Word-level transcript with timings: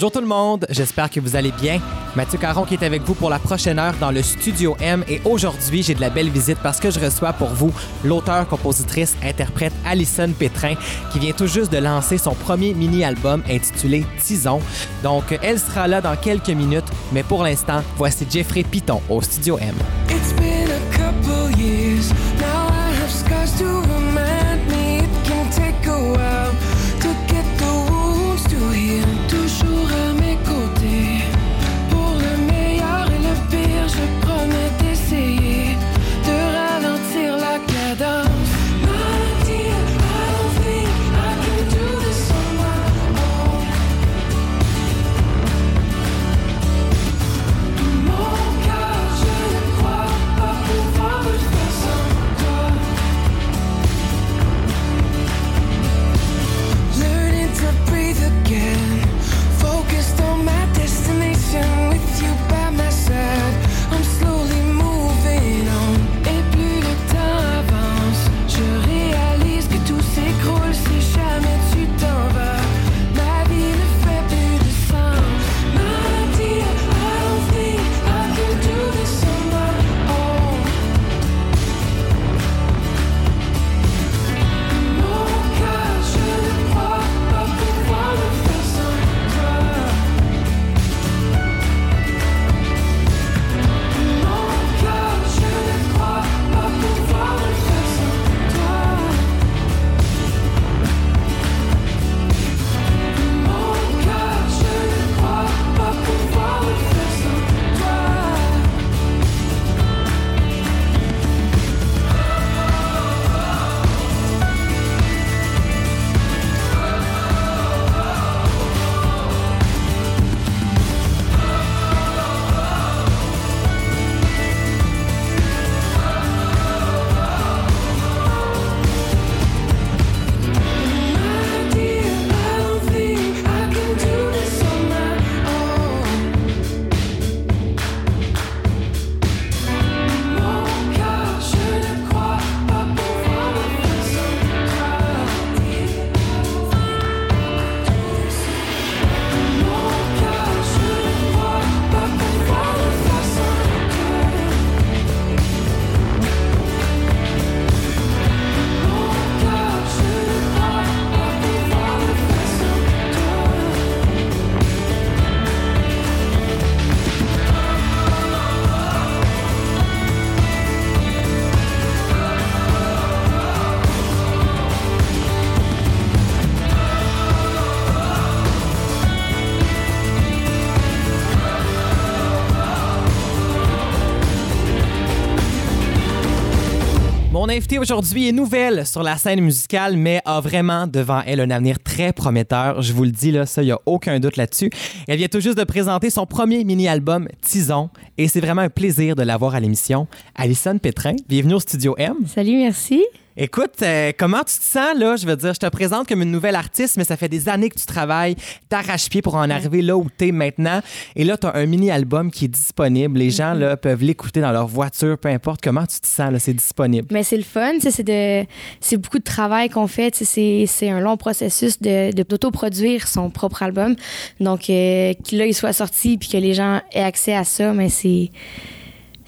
Bonjour 0.00 0.12
tout 0.12 0.20
le 0.22 0.26
monde, 0.26 0.64
j'espère 0.70 1.10
que 1.10 1.20
vous 1.20 1.36
allez 1.36 1.52
bien. 1.60 1.78
Mathieu 2.16 2.38
Caron 2.38 2.64
qui 2.64 2.72
est 2.72 2.82
avec 2.82 3.02
vous 3.02 3.12
pour 3.12 3.28
la 3.28 3.38
prochaine 3.38 3.78
heure 3.78 3.92
dans 4.00 4.10
le 4.10 4.22
Studio 4.22 4.74
M 4.80 5.04
et 5.06 5.20
aujourd'hui 5.26 5.82
j'ai 5.82 5.94
de 5.94 6.00
la 6.00 6.08
belle 6.08 6.30
visite 6.30 6.56
parce 6.62 6.80
que 6.80 6.90
je 6.90 6.98
reçois 6.98 7.34
pour 7.34 7.48
vous 7.48 7.70
l'auteur, 8.02 8.48
compositrice, 8.48 9.14
interprète 9.22 9.74
Alison 9.84 10.30
Pétrin 10.32 10.76
qui 11.12 11.18
vient 11.18 11.32
tout 11.32 11.46
juste 11.46 11.70
de 11.70 11.76
lancer 11.76 12.16
son 12.16 12.34
premier 12.34 12.72
mini-album 12.72 13.42
intitulé 13.46 14.06
Tison. 14.18 14.62
Donc 15.02 15.38
elle 15.42 15.58
sera 15.58 15.86
là 15.86 16.00
dans 16.00 16.16
quelques 16.16 16.48
minutes, 16.48 16.90
mais 17.12 17.22
pour 17.22 17.42
l'instant, 17.42 17.82
voici 17.98 18.26
Jeffrey 18.30 18.62
Piton 18.62 19.02
au 19.10 19.20
Studio 19.20 19.58
M. 19.58 19.74
invitée 187.50 187.78
aujourd'hui 187.78 188.28
est 188.28 188.32
nouvelle 188.32 188.86
sur 188.86 189.02
la 189.02 189.16
scène 189.16 189.40
musicale, 189.40 189.96
mais 189.96 190.20
a 190.24 190.40
vraiment 190.40 190.86
devant 190.86 191.20
elle 191.26 191.40
un 191.40 191.50
avenir 191.50 191.80
très 191.82 192.12
prometteur. 192.12 192.80
Je 192.80 192.92
vous 192.92 193.04
le 193.04 193.10
dis, 193.10 193.32
là, 193.32 193.44
ça, 193.44 193.62
il 193.62 193.66
n'y 193.66 193.72
a 193.72 193.80
aucun 193.86 194.20
doute 194.20 194.36
là-dessus. 194.36 194.70
Elle 195.08 195.18
vient 195.18 195.26
tout 195.26 195.40
juste 195.40 195.58
de 195.58 195.64
présenter 195.64 196.10
son 196.10 196.26
premier 196.26 196.64
mini-album, 196.64 197.28
Tison, 197.42 197.90
et 198.18 198.28
c'est 198.28 198.40
vraiment 198.40 198.62
un 198.62 198.68
plaisir 198.68 199.16
de 199.16 199.22
l'avoir 199.22 199.54
à 199.54 199.60
l'émission. 199.60 200.06
Alison 200.36 200.78
Pétrin, 200.78 201.16
bienvenue 201.28 201.54
au 201.54 201.60
Studio 201.60 201.94
M. 201.98 202.14
Salut, 202.26 202.56
merci. 202.56 203.02
Écoute, 203.36 203.74
euh, 203.82 204.12
comment 204.18 204.40
tu 204.40 204.58
te 204.58 204.64
sens 204.64 204.96
là? 204.96 205.16
Je 205.16 205.24
veux 205.26 205.36
dire, 205.36 205.54
je 205.54 205.60
te 205.60 205.66
présente 205.66 206.08
comme 206.08 206.20
une 206.22 206.30
nouvelle 206.32 206.56
artiste, 206.56 206.96
mais 206.96 207.04
ça 207.04 207.16
fait 207.16 207.28
des 207.28 207.48
années 207.48 207.68
que 207.70 207.78
tu 207.78 207.86
travailles, 207.86 208.34
t'arraches-pied 208.68 209.22
pour 209.22 209.36
en 209.36 209.48
arriver 209.48 209.82
là 209.82 209.96
où 209.96 210.08
t'es 210.14 210.32
maintenant. 210.32 210.80
Et 211.16 211.24
là, 211.24 211.36
tu 211.36 211.46
as 211.46 211.54
un 211.56 211.64
mini-album 211.66 212.30
qui 212.30 212.46
est 212.46 212.48
disponible. 212.48 213.18
Les 213.18 213.30
gens 213.30 213.54
là, 213.54 213.76
peuvent 213.76 214.02
l'écouter 214.02 214.40
dans 214.40 214.52
leur 214.52 214.66
voiture, 214.66 215.16
peu 215.16 215.28
importe 215.28 215.60
comment 215.62 215.86
tu 215.86 216.00
te 216.00 216.06
sens, 216.06 216.32
là, 216.32 216.38
c'est 216.38 216.52
disponible. 216.54 217.08
Mais 217.10 217.22
c'est 217.22 217.36
le 217.36 217.44
fun, 217.44 217.78
tu 217.80 217.90
c'est 217.90 218.02
de 218.02 218.44
beaucoup 218.96 219.18
de 219.18 219.24
travail 219.24 219.68
qu'on 219.70 219.86
fait, 219.86 220.10
tu 220.10 220.24
c'est 220.24 220.90
un 220.90 221.00
long 221.00 221.16
processus 221.16 221.80
de 221.80 222.12
de- 222.12 222.22
d'autoproduire 222.22 223.06
son 223.08 223.30
propre 223.30 223.62
album. 223.62 223.94
Donc 224.40 224.68
euh, 224.70 225.14
que 225.14 225.36
là 225.36 225.46
il 225.46 225.54
soit 225.54 225.72
sorti 225.72 226.18
puis 226.18 226.28
que 226.28 226.36
les 226.36 226.54
gens 226.54 226.80
aient 226.92 227.02
accès 227.02 227.34
à 227.34 227.44
ça, 227.44 227.72
mais 227.72 227.88
c'est 227.88 228.30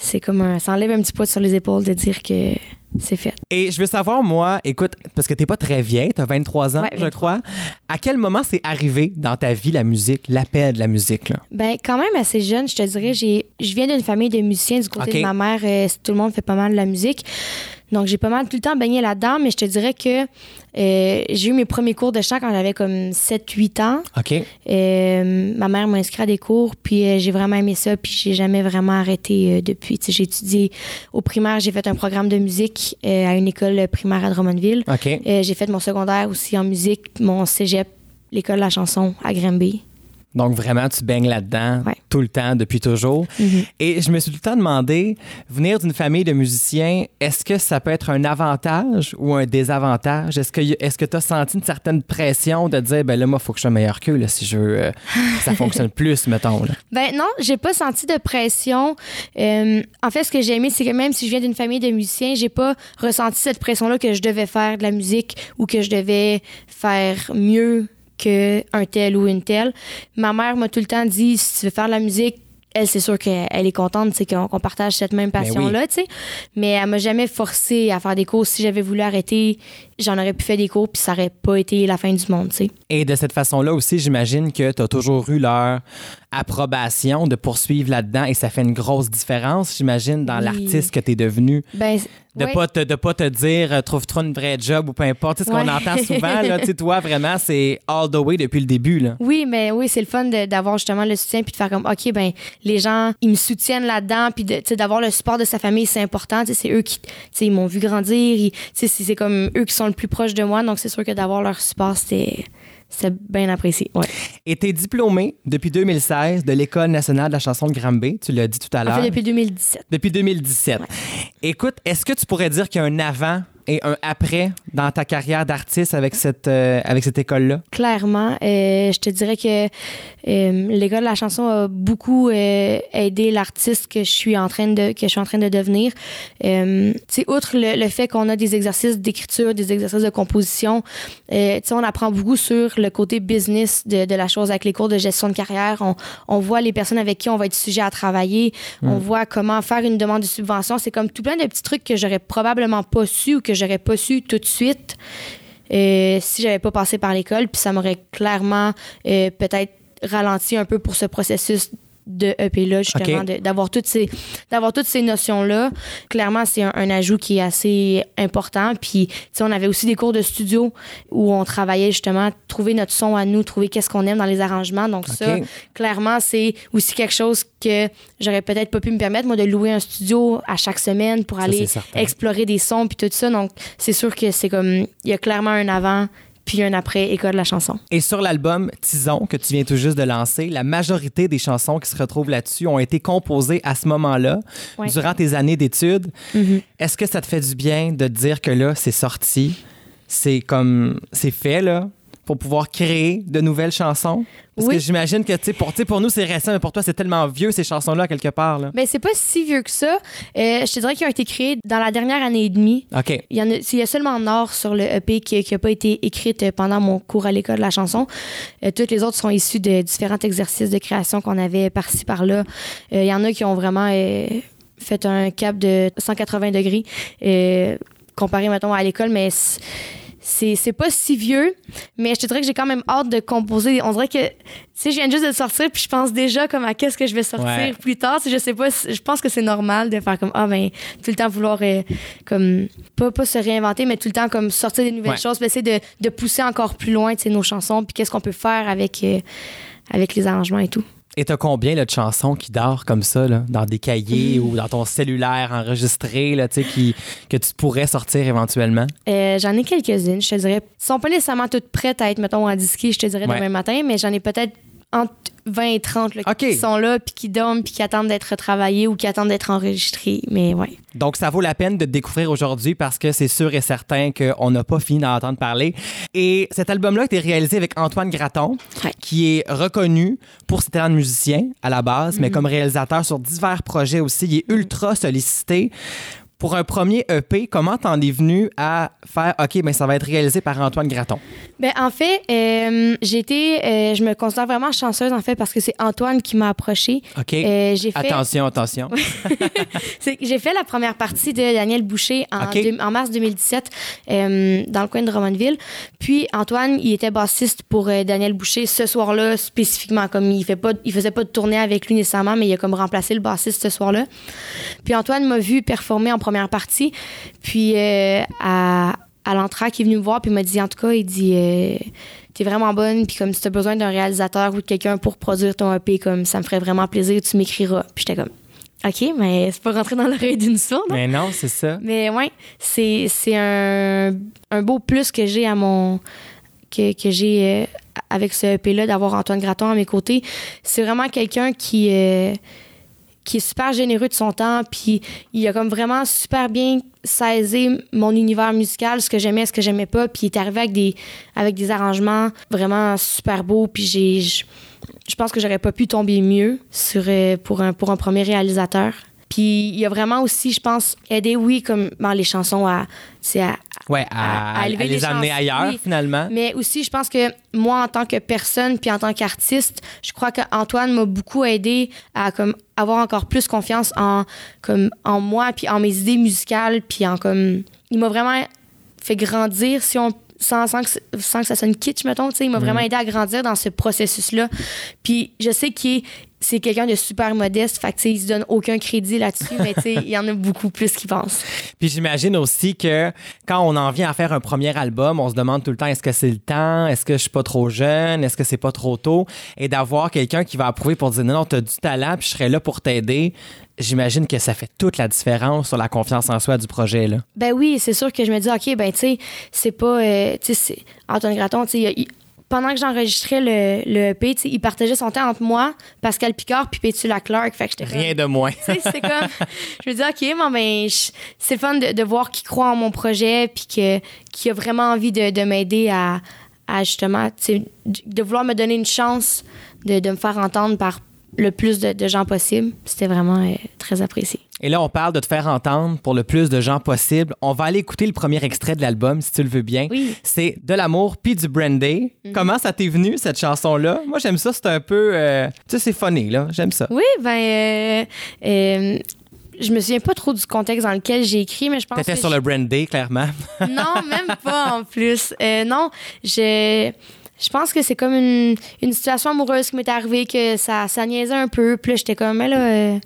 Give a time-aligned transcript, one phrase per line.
[0.03, 2.53] c'est comme un ça enlève un petit poids sur les épaules de dire que
[2.99, 3.33] c'est fait.
[3.49, 6.83] Et je veux savoir, moi, écoute, parce que t'es pas très vieille, t'as 23 ans,
[6.83, 7.11] Ouais, je 23.
[7.11, 7.41] crois.
[7.89, 11.31] À quel moment c'est arrivé dans ta vie la musique, l'appel de la musique?
[11.31, 11.37] Là?
[11.51, 14.81] Ben quand même assez jeune, je te dirais, j'ai je viens d'une famille de musiciens
[14.81, 17.25] du côté de ma mère, euh, tout le monde fait pas mal de la musique.
[17.93, 21.25] Donc j'ai pas mal tout le temps baigné là-dedans, mais je te dirais que euh,
[21.29, 24.03] j'ai eu mes premiers cours de chant quand j'avais comme 7-8 ans.
[24.17, 24.33] OK.
[24.69, 28.13] Euh, ma mère m'a inscrit à des cours, puis euh, j'ai vraiment aimé ça, puis
[28.13, 29.99] j'ai jamais vraiment arrêté depuis.
[29.99, 30.73] Tu sais, j'ai étudié
[31.13, 34.85] au primaire, j'ai fait un programme de musique à une école primaire à Drummondville.
[34.89, 35.21] OK.
[35.25, 37.89] J'ai fait mon secondaire aussi en musique, mon cégep,
[38.33, 39.83] l'école de la chanson à Granby.
[40.35, 41.95] Donc, vraiment, tu baignes là-dedans Ouais.
[42.09, 43.27] tout le temps, depuis toujours.
[43.39, 43.65] Mhm.
[43.81, 45.17] Et je me suis tout le temps demandé,
[45.51, 50.39] venir d'une famille de musiciens, est-ce que ça peut être un avantage ou un désavantage?
[50.39, 53.39] Est-ce que est-ce que tu as senti une certaine pression de dire, ben là, moi,
[53.41, 55.91] il faut que je sois meilleur qu'eux, là, si je veux euh, que ça fonctionne
[55.91, 56.63] plus, mettons.
[56.65, 56.75] Là?
[56.91, 58.97] Ben non, j'ai pas senti de pression.
[59.39, 61.81] Euh, en fait, ce que j'ai aimé, c'est que même si je viens d'une famille
[61.81, 65.67] de musiciens, j'ai pas ressenti cette pression-là que je devais faire de la musique ou
[65.67, 67.89] que je devais faire mieux
[68.23, 69.73] qu'un tel ou une telle.
[70.17, 72.37] Ma mère m'a tout le temps dit si tu veux faire de la musique,
[72.75, 76.07] elle, c'est sûr qu'elle est contente, c'est qu'on partage cette même Ben passion-là, tu sais.
[76.57, 78.47] Mais elle m'a jamais forcé à faire des cours.
[78.47, 79.59] Si j'avais voulu arrêter,
[79.99, 82.49] j'en aurais pu faire des cours, puis ça aurait pas été la fin du monde,
[82.49, 82.71] tu sais.
[82.89, 85.81] Et de cette façon-là aussi, j'imagine que tu as toujours eu leur
[86.33, 90.45] approbation de poursuivre là-dedans et ça fait une grosse différence, j'imagine, dans Oui.
[90.45, 91.63] l'artiste que tu es devenu.
[91.75, 91.99] Ben,
[92.35, 92.53] De ouais.
[92.55, 95.39] pas te, de pas te dire euh, trouve-toi une vraie job ou peu importe.
[95.39, 98.65] Sais, ce qu'on entend souvent, là, tu toi, vraiment, c'est all the way depuis le
[98.67, 99.01] début.
[99.01, 99.17] Là.
[99.21, 102.11] Oui, mais oui, c'est le fun d'avoir justement le soutien puis de faire comme OK,
[102.15, 102.33] ben
[102.65, 104.45] les gens, ils me soutiennent là-dedans puis
[104.77, 106.43] d'avoir le support de sa famille, c'est important.
[106.47, 106.99] C'est eux qui,
[107.43, 108.51] ils m'ont vu grandir.
[108.73, 111.13] C'est c'est comme eux qui sont le plus proches de moi, donc c'est sûr que
[111.13, 112.45] d'avoir leur support, c'était
[112.93, 113.91] c'est bien apprécié.
[113.95, 114.07] Ouais.
[114.47, 118.19] Et tu es diplômé depuis 2016 de l'École nationale de la chanson de Granby.
[118.19, 119.01] Tu l'as dit tout à En l'heure.
[119.01, 119.87] fait, depuis 2017.
[119.91, 120.81] Depuis 2017.
[121.43, 124.91] Écoute, est-ce que tu pourrais dire qu'il y a un avant et un après dans
[124.91, 127.63] ta carrière d'artiste avec cette, euh, avec cette école-là?
[127.71, 133.31] Clairement, euh, je te dirais que euh, l'école de la chanson a beaucoup euh, aidé
[133.31, 135.93] l'artiste que je suis en train de que je suis en train de devenir.
[136.45, 136.93] Euh,
[137.29, 140.83] outre le, le fait qu'on a des exercices d'écriture, des exercices de composition,
[141.33, 144.89] euh, on apprend beaucoup sur le côté business de, de la chose avec les cours
[144.89, 145.79] de gestion de carrière.
[145.81, 145.95] On,
[146.29, 148.53] on voit les personnes avec qui on va être sujet à travailler.
[148.83, 150.79] On voit comment faire une demande de subvention.
[150.79, 153.79] C'est comme tout plein de petits trucs que j'aurais probablement pas su ou que j'aurais
[153.79, 154.97] pas su tout de suite
[155.73, 157.49] euh, si j'avais pas passé par l'école.
[157.49, 158.73] Puis ça m'aurait clairement
[159.07, 159.73] euh, peut-être
[160.03, 161.71] ralenti un peu pour ce processus
[162.07, 164.11] de EP là justement d'avoir toutes ces
[164.51, 165.71] d'avoir toutes ces notions là
[166.09, 168.75] clairement c'est un, un ajout qui est assez important.
[168.81, 170.73] Puis tu sais on avait aussi des cours de studio
[171.11, 174.41] où on travaillait justement trouver notre son à nous trouver qu'est-ce qu'on aime dans les
[174.41, 174.89] arrangements.
[174.89, 175.37] Donc ça
[175.75, 177.89] clairement c'est aussi quelque chose que
[178.21, 181.39] j'aurais peut-être pas pu me permettre moi de louer un studio à chaque semaine pour
[181.39, 183.31] Ça, aller explorer des sons puis tout ça.
[183.31, 186.09] Donc c'est sûr que c'est comme il y a clairement un avant
[186.45, 189.77] puis un après école de la chanson Et sur l'album Tison, que tu viens tout
[189.77, 193.75] juste de lancer, la majorité des chansons qui se retrouvent là-dessus ont été composées à
[193.75, 194.41] ce moment-là,
[194.79, 194.89] Ouais.
[194.89, 196.11] durant tes années d'études.
[196.35, 196.61] Mhm.
[196.79, 199.65] Est-ce que ça te fait du bien de te dire que là, c'est sorti,
[200.09, 201.89] c'est comme, c'est fait, là,
[202.25, 204.25] pour pouvoir créer de nouvelles chansons?
[204.55, 204.75] Parce Oui.
[204.75, 207.27] que j'imagine que, tu sais, pour, pour nous, c'est récent, mais pour toi, c'est tellement
[207.27, 208.71] vieux, ces chansons-là, quelque part, là.
[208.75, 209.99] ben c'est pas si vieux que ça
[210.37, 213.19] Euh, je te dirais qu'ils ont été créés dans la dernière année et demie OK.
[213.31, 215.71] Il y, en a, il y a seulement Nord sur le EP qui n'a pas
[215.71, 218.07] été écrite pendant mon cours à l'école de la chanson.
[218.65, 222.45] Euh, toutes les autres sont issues de différents exercices de création qu'on avait par-ci, par-là.
[222.93, 224.27] Euh, Il y en a qui ont vraiment euh,
[224.79, 226.83] fait un cap de 180 degrés
[227.25, 227.79] euh,
[228.17, 229.31] comparé, mettons, à l'école, mais
[230.25, 231.55] c'est c'est pas si vieux.
[231.99, 233.83] Mais je te dirais que j'ai quand même hâte de composer.
[233.83, 234.35] On dirait que, tu
[234.73, 237.15] sais, je viens juste de sortir, puis je pense déjà comme à qu'est-ce que je
[237.15, 237.73] vais sortir Ouais.
[237.79, 238.21] plus tard.
[238.25, 240.71] Je sais pas, je pense que c'est normal de faire comme, ah, ben,
[241.03, 241.83] tout le temps vouloir, euh,
[242.25, 245.17] comme, pas, pas se réinventer, mais tout le temps comme sortir des nouvelles Ouais.
[245.19, 248.11] choses, puis essayer de, de pousser encore plus loin, tu sais, nos chansons, puis qu'est-ce
[248.11, 249.19] qu'on peut faire avec, euh,
[249.91, 250.85] avec les arrangements et tout.
[251.17, 254.57] Et t'as combien là, de chansons qui dorment comme ça, là, dans des cahiers ou
[254.57, 256.95] dans ton cellulaire enregistré, là, qui,
[257.29, 258.87] que tu pourrais sortir éventuellement?
[259.09, 260.53] Euh, j'en ai quelques-unes, je te dirais.
[260.55, 263.37] Elles sont pas nécessairement toutes prêtes à être, mettons, en disque, je te dirais, Ouais.
[263.37, 264.53] demain matin, mais j'en ai peut-être
[264.93, 265.13] entre
[265.47, 266.37] 20 et 30 là, OK.
[266.37, 269.51] qui sont là, puis qui dorment, puis qui attendent d'être retravaillés ou qui attendent d'être
[269.51, 270.21] enregistrés.
[270.31, 270.79] Mais ouais.
[270.95, 274.11] Donc, ça vaut la peine de te découvrir aujourd'hui parce que c'est sûr et certain
[274.13, 275.75] qu'on n'a pas fini d'en entendre parler.
[276.15, 278.93] Et cet album-là a été réalisé avec Antoine Ouais.
[279.01, 283.19] qui est reconnu pour ses talents de musicien à la base, mais comme réalisateur sur
[283.19, 284.27] divers projets aussi.
[284.27, 285.71] Il est ultra sollicité.
[286.43, 290.03] Pour un premier EP, comment t'en es venu à faire OK, ben ça va être
[290.03, 291.21] réalisé par Antoine Graton?
[291.61, 295.53] Ben, en fait, euh, j'ai été, euh, je me considère vraiment chanceuse, en fait, parce
[295.53, 297.03] que c'est Antoine qui m'a approchée.
[297.17, 297.35] OK.
[297.35, 298.91] Euh, j'ai fait, Attention, attention.
[300.21, 303.71] j'ai fait la première partie de Daniel Boucher en, mars 2017
[304.11, 305.59] euh, dans le coin de Drummondville.
[306.01, 310.09] Puis Antoine, il était bassiste pour Daniel Boucher ce soir-là spécifiquement.
[310.09, 312.57] Comme il fait pas, il faisait pas de tournée avec lui nécessairement, mais il a
[312.57, 314.07] comme remplacé le bassiste ce soir-là.
[314.85, 316.93] Puis Antoine m'a vu performer en première partie.
[317.43, 320.69] Puis euh, à, à l'entraque, il est venu me voir puis il m'a dit en
[320.69, 321.77] tout cas, il dit euh,
[322.35, 325.55] t'es vraiment bonne puis comme si t'as besoin d'un réalisateur ou de quelqu'un pour produire
[325.55, 327.85] ton EP, comme ça me ferait vraiment plaisir, tu m'écriras.
[327.95, 328.31] Puis j'étais comme
[328.85, 330.87] OK, mais c'est pas rentré dans l'oreille d'une sourde.
[330.91, 331.79] mais non, c'est ça.
[331.83, 334.13] Mais ouais, c'est, c'est un,
[334.51, 336.01] un beau plus que j'ai à mon.
[336.69, 337.67] que, que j'ai euh,
[338.11, 340.23] avec ce EP-là, d'avoir Antoine Graton à mes côtés.
[340.65, 341.91] C'est vraiment quelqu'un qui.
[341.93, 342.33] euh,
[343.25, 345.01] qui est super généreux de son temps, puis
[345.33, 349.63] il a comme vraiment super bien saisi mon univers musical, ce que j'aimais, ce que
[349.63, 350.95] j'aimais pas, puis il est arrivé avec des,
[351.35, 356.21] avec des arrangements vraiment super beaux, puis j'ai, je pense que j'aurais pas pu tomber
[356.21, 358.95] mieux sur, euh, pour, un, pour un premier réalisateur.
[359.29, 362.87] Puis il a vraiment aussi, je pense, aidé, oui, comme dans les chansons, à,
[363.37, 363.57] à,
[363.89, 365.81] Ouais, à, à à élever les les amener ailleurs, oui.
[365.83, 366.29] finalement.
[366.31, 370.13] Mais aussi, je pense que moi, en tant que personne, puis en tant qu'artiste, je
[370.13, 374.25] crois qu'Antoine m'a beaucoup aidé à comme avoir encore plus confiance en
[374.61, 378.45] comme en moi, puis en mes idées musicales, puis en comme il m'a vraiment
[379.03, 380.89] fait grandir si on sans, sans, que,
[381.21, 384.49] sans que ça sonne kitsch, mettons, il m'a vraiment aidé à grandir dans ce processus-là.
[385.05, 386.03] Puis je sais qu'il est-
[386.43, 389.73] c'est quelqu'un de super modeste, fait que, tu il se donne aucun crédit là-dessus, mais
[389.75, 391.45] tu sais, il y en a beaucoup plus qui pensent.
[391.79, 393.13] Puis j'imagine aussi que
[393.47, 395.87] quand on en vient à faire un premier album, on se demande tout le temps
[395.87, 398.57] est-ce que c'est le temps, est-ce que je suis pas trop jeune, est-ce que c'est
[398.57, 401.77] pas trop tôt, et d'avoir quelqu'un qui va approuver pour dire non, non, t'as du
[401.81, 403.33] talent, puis je serai là pour t'aider.
[403.79, 407.19] J'imagine que ça fait toute la différence sur la confiance en soi du projet là.
[407.37, 409.19] Ben oui, c'est sûr que je me dis, OK, ben tu sais,
[409.51, 410.03] c'est pas.
[410.03, 411.95] euh, tu sais, Antoine Graton, tu sais,
[412.53, 416.81] pendant que j'enregistrais le, le EP, il partageait son temps entre moi, Pascal Picard, puis
[416.81, 417.55] Pétula Clark.
[417.55, 418.51] Fait que comme- Rien de moins.
[418.67, 419.29] C'est comme.
[419.83, 420.87] Je me dis, OK, bon, ben,
[421.39, 424.93] c'est fun de, de voir qu'il croit en mon projet, puis que- qu'il a vraiment
[424.93, 426.21] envie de, de m'aider à,
[426.67, 427.31] à justement,
[427.87, 429.45] de vouloir me donner une chance
[429.87, 431.01] de, de me faire entendre par
[431.39, 432.73] le plus de, de gens possible.
[432.85, 434.41] C'était vraiment euh, très apprécié.
[434.63, 437.35] Et là, on parle de te faire entendre pour le plus de gens possible.
[437.43, 439.89] On va aller écouter le premier extrait de l'album, si tu le veux bien.
[439.91, 440.15] Oui.
[440.23, 442.13] C'est De l'amour puis du brandy.
[442.33, 444.01] Comment ça t'est venu, cette chanson-là?
[444.07, 444.53] Moi, j'aime ça.
[444.53, 445.11] C'est un peu...
[445.15, 446.47] euh, Tu sais, c'est funny, là.
[446.51, 446.87] J'aime ça.
[446.91, 447.31] Oui, ben.
[447.31, 448.05] euh,
[448.47, 448.99] euh,
[449.61, 452.13] je me souviens pas trop du contexte dans lequel j'ai écrit, mais je pense T'étais
[452.15, 453.27] que sur je- le brandy, clairement.
[453.61, 455.35] Non, même pas en plus.
[455.43, 455.91] Euh, non,
[456.25, 456.91] je.
[457.41, 461.05] Je pense que c'est comme une, une situation amoureuse qui m'est arrivée, que ça, ça
[461.07, 461.77] niaisait un peu.
[461.77, 462.99] Puis là, j'étais comme, mais là, euh,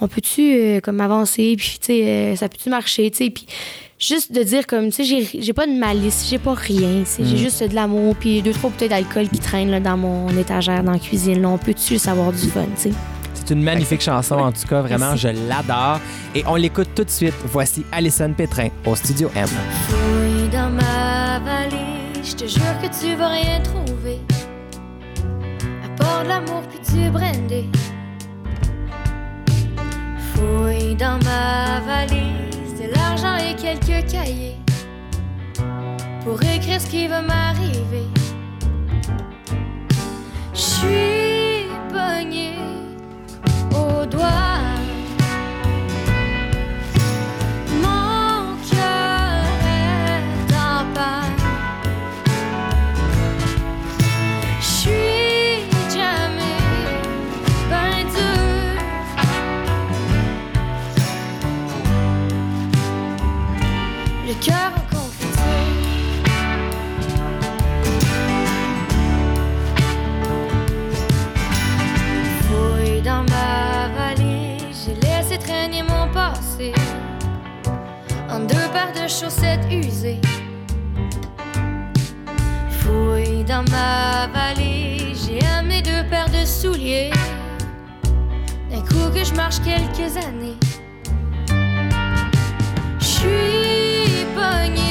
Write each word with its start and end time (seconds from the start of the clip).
on 0.00 0.08
peut-tu 0.08 0.42
euh, 0.54 0.80
comme 0.80 1.00
avancer? 1.00 1.54
Puis, 1.56 1.78
tu 1.80 1.86
sais, 1.86 2.06
euh, 2.06 2.36
ça 2.36 2.48
peut-tu 2.48 2.68
marcher? 2.70 3.10
Tu 3.10 3.16
sais, 3.24 3.30
puis 3.30 3.46
juste 3.98 4.32
de 4.32 4.42
dire 4.42 4.66
comme, 4.66 4.90
tu 4.90 4.96
sais, 4.96 5.04
j'ai- 5.04 5.40
j'ai 5.42 5.52
pas 5.52 5.66
de 5.66 5.72
malice, 5.72 6.26
j'ai 6.30 6.38
pas 6.38 6.54
rien. 6.54 7.00
tu 7.04 7.06
sais, 7.06 7.24
J'ai 7.24 7.36
juste 7.38 7.62
de 7.62 7.74
l'amour, 7.74 8.14
puis 8.16 8.42
deux, 8.42 8.52
trois 8.52 8.70
bouteilles 8.70 8.88
d'alcool 8.90 9.28
qui 9.28 9.38
traînent 9.38 9.70
là, 9.70 9.80
dans 9.80 9.96
mon 9.96 10.28
étagère, 10.36 10.82
dans 10.82 10.92
la 10.92 10.98
cuisine. 10.98 11.40
Là, 11.42 11.48
on 11.48 11.58
peut-tu 11.58 11.94
juste 11.94 12.08
avoir 12.08 12.32
du 12.32 12.46
fun, 12.48 12.64
tu 12.76 12.90
sais? 12.90 12.90
C'est 13.34 13.54
une 13.54 13.62
magnifique 13.62 14.00
chanson, 14.02 14.34
en 14.34 14.50
tout 14.50 14.66
cas. 14.68 14.80
Vraiment, 14.82 15.10
Merci. 15.10 15.18
je 15.22 15.48
l'adore. 15.48 16.00
Et 16.34 16.42
on 16.48 16.56
l'écoute 16.56 16.88
tout 16.96 17.04
de 17.04 17.10
suite. 17.10 17.34
Voici 17.44 17.84
Alison 17.92 18.32
Pétrin 18.36 18.68
au 18.84 18.96
Studio 18.96 19.30
M. 19.36 19.46
Fouille 19.46 20.48
dans 20.50 20.68
ma 20.70 21.38
valise, 21.38 21.78
je 22.30 22.34
te 22.34 22.46
jure 22.48 22.62
que 22.82 22.88
tu 23.00 23.14
vas 23.14 23.28
rien 23.28 23.60
trouver. 23.62 24.18
À 25.84 25.88
part 25.96 26.24
de 26.24 26.28
l'amour 26.28 26.62
puis 26.68 26.80
du 26.92 27.08
brandy. 27.10 27.64
Fouille 30.36 30.94
dans 30.96 31.18
ma 31.24 31.80
valise, 31.80 32.74
de 32.78 32.94
l'argent 32.94 33.36
et 33.36 33.54
quelques 33.56 34.06
cahiers. 34.10 34.56
Pour 36.24 36.42
écrire 36.42 36.80
ce 36.80 36.86
qui 36.86 37.08
va 37.08 37.22
m'arriver. 37.22 38.06
Je 40.52 40.60
suis 40.60 41.66
pognée 41.90 42.58
au 43.70 44.04
doigt. 44.04 44.55
Deux 78.46 78.68
paires 78.72 78.92
de 78.94 79.08
chaussettes 79.08 79.66
usées. 79.70 80.20
Fouille 82.70 83.44
dans 83.44 83.64
ma 83.70 84.26
valise, 84.28 85.28
j'ai 85.28 85.44
amené 85.58 85.82
deux 85.82 86.04
paires 86.08 86.30
de 86.30 86.44
souliers. 86.44 87.10
D'un 88.70 88.80
coup 88.80 89.10
que 89.14 89.24
je 89.24 89.34
marche 89.34 89.56
quelques 89.64 90.16
années, 90.16 90.58
je 93.00 93.04
suis 93.04 94.26
pognée 94.34 94.85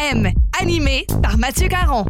M, 0.00 0.30
animé 0.60 1.06
par 1.22 1.38
Mathieu 1.38 1.68
Caron. 1.68 2.04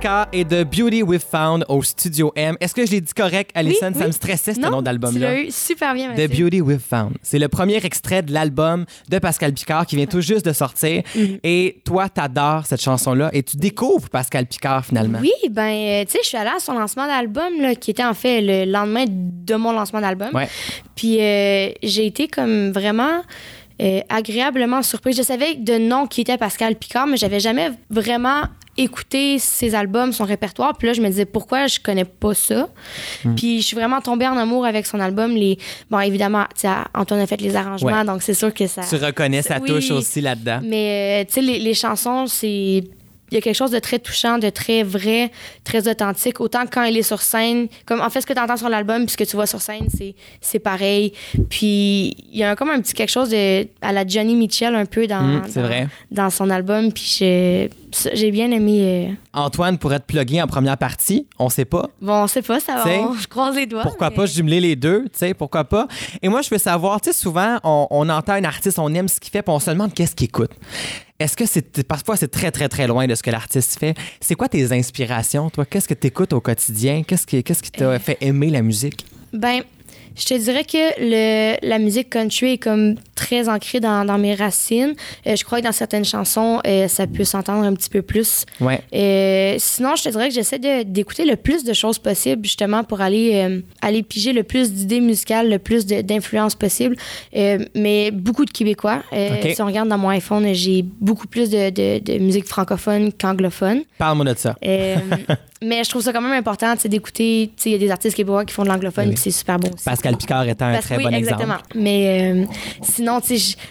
Picard 0.00 0.28
et 0.32 0.44
de 0.44 0.64
Beauty 0.64 1.02
We've 1.02 1.22
Found 1.30 1.66
au 1.68 1.82
Studio 1.82 2.32
M. 2.34 2.56
Est-ce 2.58 2.74
que 2.74 2.86
je 2.86 2.90
l'ai 2.90 3.02
dit 3.02 3.12
correct, 3.12 3.50
Alison? 3.54 3.88
Oui, 3.88 3.92
Ça 3.92 4.00
oui. 4.00 4.06
me 4.06 4.12
stressait, 4.12 4.54
ce 4.54 4.60
Non, 4.60 4.70
nom 4.70 4.78
Tu 4.78 4.84
d'album-là. 4.84 5.50
super 5.50 5.92
bien, 5.92 6.14
The 6.14 6.20
Mathieu. 6.20 6.44
Beauty 6.44 6.60
We've 6.62 6.80
Found. 6.80 7.16
C'est 7.22 7.38
le 7.38 7.48
premier 7.48 7.76
extrait 7.84 8.22
de 8.22 8.32
l'album 8.32 8.86
de 9.10 9.18
Pascal 9.18 9.52
Picard 9.52 9.84
qui 9.84 9.96
vient 9.96 10.06
tout 10.06 10.22
juste 10.22 10.46
de 10.46 10.54
sortir. 10.54 11.02
Mm-hmm. 11.14 11.40
Et 11.44 11.82
toi, 11.84 12.08
t'adores 12.08 12.64
cette 12.64 12.80
chanson-là 12.80 13.28
et 13.34 13.42
tu 13.42 13.58
découvres 13.58 14.08
Pascal 14.08 14.46
Picard 14.46 14.86
finalement. 14.86 15.18
Oui, 15.20 15.32
ben, 15.50 15.68
euh, 15.68 16.04
tu 16.06 16.12
sais, 16.12 16.20
je 16.22 16.28
suis 16.28 16.38
allée 16.38 16.48
à 16.56 16.60
son 16.60 16.78
lancement 16.78 17.06
d'album, 17.06 17.52
qui 17.78 17.90
était 17.90 18.04
en 18.04 18.14
fait 18.14 18.40
le 18.40 18.72
lendemain 18.72 19.04
de 19.06 19.54
mon 19.54 19.72
lancement 19.72 20.00
d'album. 20.00 20.30
Ouais. 20.32 20.48
Puis 20.94 21.20
euh, 21.20 21.72
j'ai 21.82 22.06
été 22.06 22.26
comme 22.26 22.70
vraiment 22.70 23.20
euh, 23.80 24.00
agréablement 24.08 24.82
surprise. 24.82 25.16
Je 25.16 25.22
savais 25.22 25.54
de 25.54 25.78
nom 25.78 26.06
qui 26.06 26.20
était 26.20 26.36
Pascal 26.38 26.76
Picard, 26.76 27.06
mais 27.06 27.16
j'avais 27.16 27.40
jamais 27.40 27.70
vraiment 27.88 28.42
écouté 28.76 29.38
ses 29.38 29.74
albums, 29.74 30.12
son 30.12 30.24
répertoire. 30.24 30.76
Puis 30.78 30.86
là, 30.86 30.92
je 30.94 31.00
me 31.02 31.08
disais 31.08 31.24
pourquoi 31.26 31.66
je 31.66 31.80
connais 31.80 32.04
pas 32.04 32.34
ça? 32.34 32.68
Hmm. 33.24 33.34
Puis 33.34 33.60
je 33.60 33.66
suis 33.66 33.74
vraiment 33.76 34.00
tombée 34.00 34.26
en 34.26 34.36
amour 34.36 34.64
avec 34.64 34.86
son 34.86 35.00
album. 35.00 35.34
Les... 35.34 35.58
Bon, 35.90 35.98
évidemment, 36.00 36.44
Antoine 36.94 37.20
a 37.20 37.26
fait 37.26 37.40
les 37.40 37.56
arrangements, 37.56 37.90
Ouais. 37.90 38.04
donc 38.04 38.22
c'est 38.22 38.34
sûr 38.34 38.54
que 38.54 38.66
ça. 38.66 38.82
Tu 38.88 38.96
reconnais 38.96 39.42
sa 39.42 39.58
Oui. 39.58 39.68
touche 39.68 39.90
aussi 39.90 40.20
là-dedans. 40.20 40.60
Mais, 40.62 41.22
euh, 41.22 41.26
tu 41.26 41.34
sais, 41.34 41.40
les, 41.42 41.58
les 41.58 41.74
chansons, 41.74 42.26
c'est. 42.26 42.84
Il 43.30 43.34
y 43.34 43.38
a 43.38 43.40
quelque 43.40 43.54
chose 43.56 43.70
de 43.70 43.78
très 43.78 43.98
touchant, 43.98 44.38
de 44.38 44.50
très 44.50 44.82
vrai, 44.82 45.30
très 45.64 45.86
authentique. 45.88 46.40
Autant 46.40 46.64
quand 46.70 46.84
il 46.84 46.96
est 46.96 47.02
sur 47.02 47.20
scène, 47.22 47.68
comme 47.86 48.00
en 48.00 48.10
fait, 48.10 48.20
ce 48.20 48.26
que 48.26 48.32
tu 48.32 48.40
entends 48.40 48.56
sur 48.56 48.68
l'album 48.68 49.02
puis 49.04 49.12
ce 49.12 49.16
que 49.16 49.24
tu 49.24 49.36
vois 49.36 49.46
sur 49.46 49.60
scène, 49.60 49.86
c'est, 49.96 50.14
c'est 50.40 50.58
pareil. 50.58 51.12
Puis 51.48 52.16
il 52.32 52.38
y 52.38 52.42
a 52.42 52.50
un- 52.50 52.54
comme 52.56 52.70
un 52.70 52.80
petit 52.80 52.94
quelque 52.94 53.10
chose 53.10 53.30
de, 53.30 53.66
à 53.82 53.92
la 53.92 54.06
Johnny 54.06 54.34
Mitchell 54.34 54.74
un 54.74 54.86
peu 54.86 55.06
dans, 55.06 55.20
Mm, 55.22 55.42
c'est 55.48 55.60
dans, 55.60 55.66
vrai. 55.66 55.88
dans 56.10 56.30
son 56.30 56.50
album. 56.50 56.92
Puis 56.92 57.16
je- 57.20 57.68
j'ai 58.14 58.30
bien 58.30 58.50
aimé. 58.50 59.08
euh, 59.10 59.14
Antoine 59.40 59.78
pourrait 59.78 60.00
te 60.00 60.06
plugger 60.06 60.40
en 60.42 60.46
première 60.46 60.76
partie, 60.78 61.26
on 61.38 61.48
sait 61.48 61.64
pas. 61.64 61.88
Bon, 62.00 62.24
on 62.24 62.26
sait 62.26 62.42
pas, 62.42 62.60
ça 62.60 62.76
va. 62.84 62.90
On- 62.90 63.14
Je 63.14 63.26
croise 63.28 63.56
les 63.56 63.66
doigts. 63.66 63.82
Pourquoi 63.82 64.10
mais- 64.10 64.16
pas 64.16 64.26
jumeler 64.26 64.60
les 64.60 64.76
deux, 64.76 65.02
tu 65.04 65.10
sais, 65.18 65.34
pourquoi 65.34 65.64
pas? 65.64 65.86
Et 66.22 66.28
moi, 66.28 66.42
je 66.42 66.50
veux 66.50 66.58
savoir, 66.58 67.00
tu 67.00 67.10
sais, 67.12 67.18
souvent, 67.18 67.58
on, 67.64 67.86
on 67.90 68.08
entend 68.08 68.32
un 68.34 68.44
artiste, 68.44 68.78
on 68.78 68.92
aime 68.94 69.08
ce 69.08 69.18
qu'il 69.20 69.30
fait, 69.30 69.42
puis 69.42 69.52
on 69.52 69.58
se 69.58 69.70
demande 69.70 69.92
qu'est-ce 69.94 70.14
qu'il 70.14 70.26
écoute. 70.26 70.50
Est-ce 71.18 71.36
que 71.36 71.44
c'est 71.46 71.82
parfois 71.86 72.16
c'est 72.16 72.28
très 72.28 72.50
très 72.50 72.68
très 72.70 72.86
loin 72.86 73.06
de 73.06 73.14
ce 73.14 73.22
que 73.22 73.30
l'artiste 73.30 73.78
fait? 73.78 73.94
C'est 74.20 74.34
quoi 74.34 74.48
tes 74.48 74.72
inspirations 74.72 75.50
toi? 75.50 75.66
Qu'est-ce 75.66 75.86
que 75.86 75.92
tu 75.94 76.06
écoutes 76.06 76.32
au 76.32 76.40
quotidien? 76.40 77.02
Qu'est-ce 77.02 77.26
qui 77.26 77.42
qu'est-ce 77.44 77.62
qui 77.62 77.70
Euh. 77.82 77.92
t'a 77.92 77.98
fait 77.98 78.16
aimer 78.22 78.48
la 78.48 78.62
musique? 78.62 79.04
Ben, 79.32 79.60
je 80.16 80.24
te 80.24 80.34
dirais 80.34 80.64
que 80.64 80.76
le, 81.00 81.56
la 81.66 81.78
musique 81.78 82.10
country 82.10 82.52
est 82.54 82.58
comme 82.58 82.96
très 83.14 83.48
ancrée 83.48 83.80
dans, 83.80 84.04
dans 84.04 84.18
mes 84.18 84.34
racines. 84.34 84.94
Euh, 85.26 85.36
je 85.36 85.44
crois 85.44 85.60
que 85.60 85.66
dans 85.66 85.72
certaines 85.72 86.04
chansons, 86.04 86.60
euh, 86.66 86.88
ça 86.88 87.06
peut 87.06 87.24
s'entendre 87.24 87.64
un 87.64 87.74
petit 87.74 87.90
peu 87.90 88.02
plus. 88.02 88.44
Ouais. 88.60 88.80
Euh, 88.94 89.56
sinon, 89.58 89.94
je 89.96 90.04
te 90.04 90.08
dirais 90.08 90.28
que 90.28 90.34
j'essaie 90.34 90.58
d'écouter 90.84 91.24
le 91.24 91.36
plus 91.36 91.64
de 91.64 91.72
choses 91.72 91.98
possibles, 91.98 92.44
justement, 92.44 92.82
pour 92.84 93.00
aller, 93.00 93.32
euh, 93.34 93.60
aller 93.82 94.02
piger 94.02 94.32
le 94.32 94.42
plus 94.42 94.72
d'idées 94.72 95.00
musicales, 95.00 95.48
le 95.50 95.58
plus 95.58 95.86
d'influences 95.86 96.54
possibles. 96.54 96.96
Euh, 97.36 97.58
mais 97.74 98.10
beaucoup 98.10 98.44
de 98.44 98.50
Québécois. 98.50 99.02
Euh, 99.12 99.36
OK. 99.42 99.52
Si 99.54 99.62
on 99.62 99.66
regarde 99.66 99.88
dans 99.88 99.98
mon 99.98 100.08
iPhone, 100.08 100.46
j'ai 100.54 100.82
beaucoup 100.82 101.26
plus 101.28 101.50
de, 101.50 101.70
de- 101.70 101.98
de 101.98 102.18
musique 102.18 102.46
francophone 102.46 103.12
qu'anglophone. 103.12 103.82
Parle-moi 103.98 104.24
de 104.32 104.38
ça. 104.38 104.56
Mais 105.62 105.84
je 105.84 105.90
trouve 105.90 106.00
ça 106.02 106.12
quand 106.12 106.22
même 106.22 106.32
important 106.32 106.74
d'écouter. 106.86 107.50
Il 107.66 107.72
y 107.72 107.74
a 107.74 107.78
des 107.78 107.90
artistes 107.90 108.16
québécois 108.16 108.46
qui 108.46 108.54
font 108.54 108.62
de 108.62 108.68
l'anglophone, 108.68 109.10
Oui. 109.10 109.14
c'est 109.18 109.30
super 109.30 109.58
bon 109.58 109.68
aussi. 109.74 109.84
Pascal 109.84 110.16
Picard 110.16 110.48
étant 110.48 110.66
un 110.66 110.72
Parce- 110.72 110.86
très 110.86 110.96
oui, 110.96 111.04
bon 111.04 111.10
exactement. 111.10 111.54
exemple. 111.54 111.72
Mais 111.74 112.32
euh, 112.34 112.44
sinon, 112.82 113.20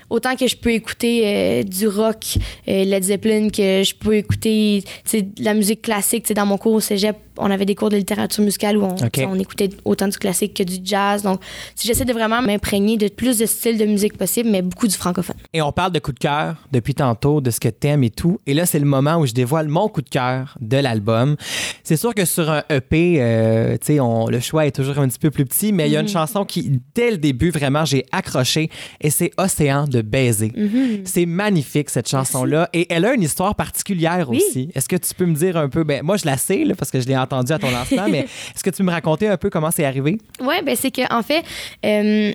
autant 0.09 0.35
que 0.35 0.45
je 0.47 0.55
peux 0.55 0.71
écouter 0.71 1.23
euh, 1.25 1.63
du 1.63 1.87
rock, 1.87 2.37
euh, 2.67 2.83
Led 2.83 3.03
Zeppelin, 3.03 3.49
que 3.49 3.81
je 3.83 3.95
peux 3.95 4.15
écouter 4.17 4.83
de 5.11 5.43
la 5.43 5.55
musique 5.55 5.81
classique. 5.81 6.31
Dans 6.33 6.45
mon 6.45 6.57
cours 6.59 6.73
au 6.73 6.79
cégep, 6.79 7.17
on 7.39 7.49
avait 7.51 7.65
des 7.65 7.75
cours 7.75 7.89
de 7.89 7.97
littérature 7.97 8.43
musicale 8.43 8.77
où 8.77 8.83
on, 8.83 9.35
écoutait 9.39 9.69
autant 9.85 10.07
du 10.07 10.17
classique 10.17 10.53
que 10.55 10.63
du 10.63 10.77
jazz. 10.83 11.23
Donc, 11.23 11.41
j'essaie 11.81 12.05
de 12.05 12.13
vraiment 12.13 12.41
m'imprégner 12.41 12.97
de 12.97 13.07
plus 13.07 13.37
de 13.37 13.45
styles 13.45 13.77
de 13.77 13.85
musique 13.85 14.17
possible, 14.17 14.49
mais 14.49 14.61
beaucoup 14.61 14.87
du 14.87 14.95
francophone. 14.95 15.35
Et 15.53 15.61
on 15.61 15.71
parle 15.71 15.91
de 15.91 15.99
coup 15.99 16.11
de 16.11 16.19
cœur 16.19 16.55
depuis 16.71 16.93
tantôt, 16.93 17.41
de 17.41 17.49
ce 17.51 17.59
que 17.59 17.69
t'aimes 17.69 18.03
et 18.03 18.09
tout. 18.09 18.39
Et 18.45 18.53
là, 18.53 18.65
c'est 18.65 18.79
le 18.79 18.85
moment 18.85 19.17
où 19.17 19.25
je 19.25 19.33
dévoile 19.33 19.67
mon 19.67 19.87
coup 19.87 20.01
de 20.01 20.09
cœur 20.09 20.57
de 20.61 20.77
l'album. 20.77 21.35
C'est 21.83 21.97
sûr 21.97 22.13
que 22.13 22.25
sur 22.25 22.49
un 22.49 22.63
EP, 22.69 23.17
euh, 23.19 23.77
tu 23.77 23.93
sais, 23.93 23.99
on- 23.99 24.27
le 24.27 24.39
choix 24.39 24.65
est 24.65 24.71
toujours 24.71 24.99
un 24.99 25.07
petit 25.07 25.19
peu 25.19 25.31
plus 25.31 25.45
petit, 25.45 25.71
mais 25.71 25.87
il 25.87 25.93
y 25.93 25.97
a 25.97 26.01
une 26.01 26.07
chanson 26.07 26.45
qui, 26.45 26.79
dès 26.95 27.11
le 27.11 27.17
début, 27.17 27.49
vraiment, 27.51 27.85
j'ai 27.85 28.05
accroché 28.11 28.69
et 29.01 29.09
c'est 29.09 29.31
Océan 29.37 29.85
de 29.87 30.01
baiser. 30.01 30.51
C'est 31.05 31.25
magnifique, 31.25 31.89
cette 31.89 32.09
chanson-là. 32.09 32.69
Et 32.73 32.85
elle 32.89 33.05
a 33.05 33.13
une 33.13 33.23
histoire 33.23 33.55
particulière 33.55 34.27
Oui. 34.29 34.41
aussi. 34.47 34.69
Est-ce 34.75 34.89
que 34.89 34.95
tu 34.95 35.13
peux 35.13 35.25
me 35.25 35.35
dire 35.35 35.57
un 35.57 35.69
peu, 35.69 35.83
ben, 35.83 36.03
moi, 36.03 36.17
je 36.17 36.25
la 36.25 36.37
sais, 36.37 36.63
là, 36.65 36.75
parce 36.75 36.91
que 36.91 36.99
je 36.99 37.07
l'ai 37.07 37.15
entendue 37.17 37.28
à 37.37 37.59
ton 37.59 37.69
lancement, 37.71 38.07
mais 38.09 38.19
est-ce 38.55 38.63
que 38.63 38.69
tu 38.69 38.83
me 38.83 38.91
raconter 38.91 39.27
un 39.27 39.37
peu 39.37 39.49
comment 39.49 39.71
c'est 39.71 39.85
arrivé? 39.85 40.17
Oui, 40.41 40.55
ben 40.65 40.75
c'est 40.75 40.91
que 40.91 41.01
en 41.13 41.21
fait, 41.23 41.43
euh, 41.85 42.33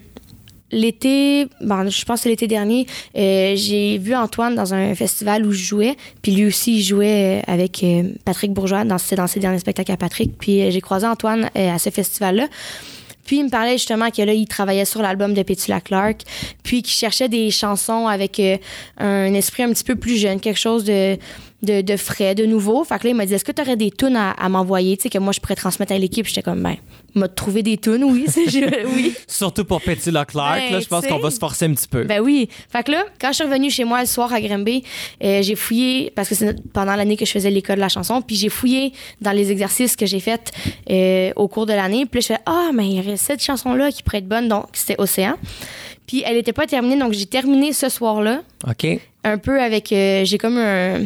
l'été, 0.70 1.46
bon, 1.60 1.88
je 1.88 2.04
pense 2.04 2.20
que 2.20 2.22
c'est 2.24 2.28
l'été 2.30 2.46
dernier, 2.48 2.86
euh, 3.16 3.54
j'ai 3.56 3.98
vu 3.98 4.14
Antoine 4.14 4.54
dans 4.54 4.74
un 4.74 4.94
festival 4.94 5.46
où 5.46 5.52
je 5.52 5.62
jouais, 5.62 5.96
puis 6.22 6.32
lui 6.32 6.46
aussi 6.46 6.78
il 6.78 6.82
jouait 6.82 7.42
euh, 7.46 7.52
avec 7.52 7.82
euh, 7.84 8.04
Patrick 8.24 8.52
Bourgeois 8.52 8.84
dans, 8.84 8.98
ses- 8.98 9.14
dans 9.16 9.26
ses 9.26 9.40
derniers 9.40 9.58
spectacles 9.60 9.92
à 9.92 9.96
Patrick, 9.96 10.36
puis 10.38 10.62
euh, 10.62 10.70
j'ai 10.70 10.80
croisé 10.80 11.06
Antoine 11.06 11.48
à 11.54 11.78
ce 11.78 11.90
festival-là. 11.90 12.48
Puis 13.24 13.38
il 13.38 13.44
me 13.44 13.48
parlait 13.50 13.72
justement 13.78 14.10
que 14.10 14.20
là, 14.20 14.34
il 14.34 14.46
travaillait 14.46 14.84
sur 14.84 15.00
l'album 15.00 15.32
de 15.32 15.42
Petula 15.42 15.80
Clark, 15.80 16.22
puis 16.62 16.82
qu'il 16.82 16.92
cherchait 16.92 17.28
des 17.30 17.50
chansons 17.50 18.06
avec 18.06 18.38
un 18.98 19.32
esprit 19.32 19.62
un 19.62 19.70
petit 19.72 19.84
peu 19.84 19.96
plus 19.96 20.16
jeune, 20.18 20.40
quelque 20.40 20.58
chose 20.60 20.84
de, 20.84 21.16
de, 21.64 21.80
de 21.80 21.96
frais, 21.96 22.34
de 22.34 22.46
nouveau. 22.46 22.84
Fait 22.84 22.98
que 22.98 23.04
là, 23.04 23.10
il 23.10 23.14
m'a 23.16 23.26
dit 23.26 23.34
Est-ce 23.34 23.44
que 23.44 23.52
tu 23.52 23.60
aurais 23.62 23.76
des 23.76 23.90
tunes 23.90 24.16
à, 24.16 24.30
à 24.32 24.48
m'envoyer, 24.48 24.96
tu 24.96 25.04
sais, 25.04 25.10
que 25.10 25.18
moi 25.18 25.32
je 25.32 25.40
pourrais 25.40 25.54
transmettre 25.56 25.92
à 25.92 25.98
l'équipe? 25.98 26.26
J'étais 26.26 26.42
comme 26.42 26.62
Ben, 26.62 26.76
m'a 27.14 27.28
trouvé 27.28 27.62
des 27.62 27.76
tunes, 27.78 28.04
oui. 28.04 28.24
c'est- 28.28 28.48
je- 28.50 28.86
oui. 28.94 29.14
Surtout 29.26 29.64
pour 29.64 29.80
Petit 29.80 30.10
Leclerc, 30.10 30.54
Ben, 30.56 30.72
là, 30.72 30.80
je 30.80 30.86
pense 30.88 31.06
qu'on 31.06 31.18
va 31.18 31.30
se 31.30 31.38
forcer 31.38 31.64
un 31.66 31.74
petit 31.74 31.88
peu. 31.88 32.04
Ben 32.04 32.20
oui. 32.20 32.48
Fait 32.70 32.82
que 32.82 32.92
là, 32.92 33.04
quand 33.20 33.28
je 33.28 33.34
suis 33.34 33.44
revenue 33.44 33.70
chez 33.70 33.84
moi 33.84 34.00
le 34.00 34.06
soir 34.06 34.32
à 34.32 34.40
Grimby, 34.40 34.82
euh, 35.22 35.42
j'ai 35.42 35.54
fouillé, 35.54 36.12
parce 36.14 36.28
que 36.28 36.34
c'est 36.34 36.56
pendant 36.72 36.94
l'année 36.96 37.16
que 37.16 37.24
je 37.24 37.30
faisais 37.32 37.50
l'école 37.50 37.76
de 37.76 37.80
la 37.80 37.88
chanson, 37.88 38.22
puis 38.22 38.36
j'ai 38.36 38.48
fouillé 38.48 38.92
dans 39.20 39.32
les 39.32 39.50
exercices 39.52 39.96
que 39.96 40.06
j'ai 40.06 40.20
faits 40.20 40.52
euh, 40.90 41.32
au 41.36 41.48
cours 41.48 41.66
de 41.66 41.72
l'année. 41.72 42.06
Puis 42.06 42.18
là, 42.18 42.20
je 42.20 42.26
fais 42.34 42.40
Ah, 42.46 42.70
mais 42.74 42.86
il 42.88 42.96
y 42.96 43.00
aurait 43.00 43.16
cette 43.16 43.42
chanson-là 43.42 43.90
qui 43.90 44.02
pourrait 44.02 44.18
être 44.18 44.28
bonne, 44.28 44.48
donc 44.48 44.66
c'était 44.72 44.96
Océan. 44.98 45.34
Puis 46.06 46.22
elle 46.26 46.36
n'était 46.36 46.52
pas 46.52 46.66
terminée, 46.66 46.98
donc 46.98 47.12
j'ai 47.14 47.24
terminé 47.26 47.72
ce 47.72 47.88
soir-là, 47.88 48.42
OK. 48.68 48.86
un 49.24 49.38
peu 49.38 49.60
avec. 49.62 49.90
euh, 49.92 50.24
j'ai 50.24 50.36
comme 50.36 50.58
un 50.58 51.04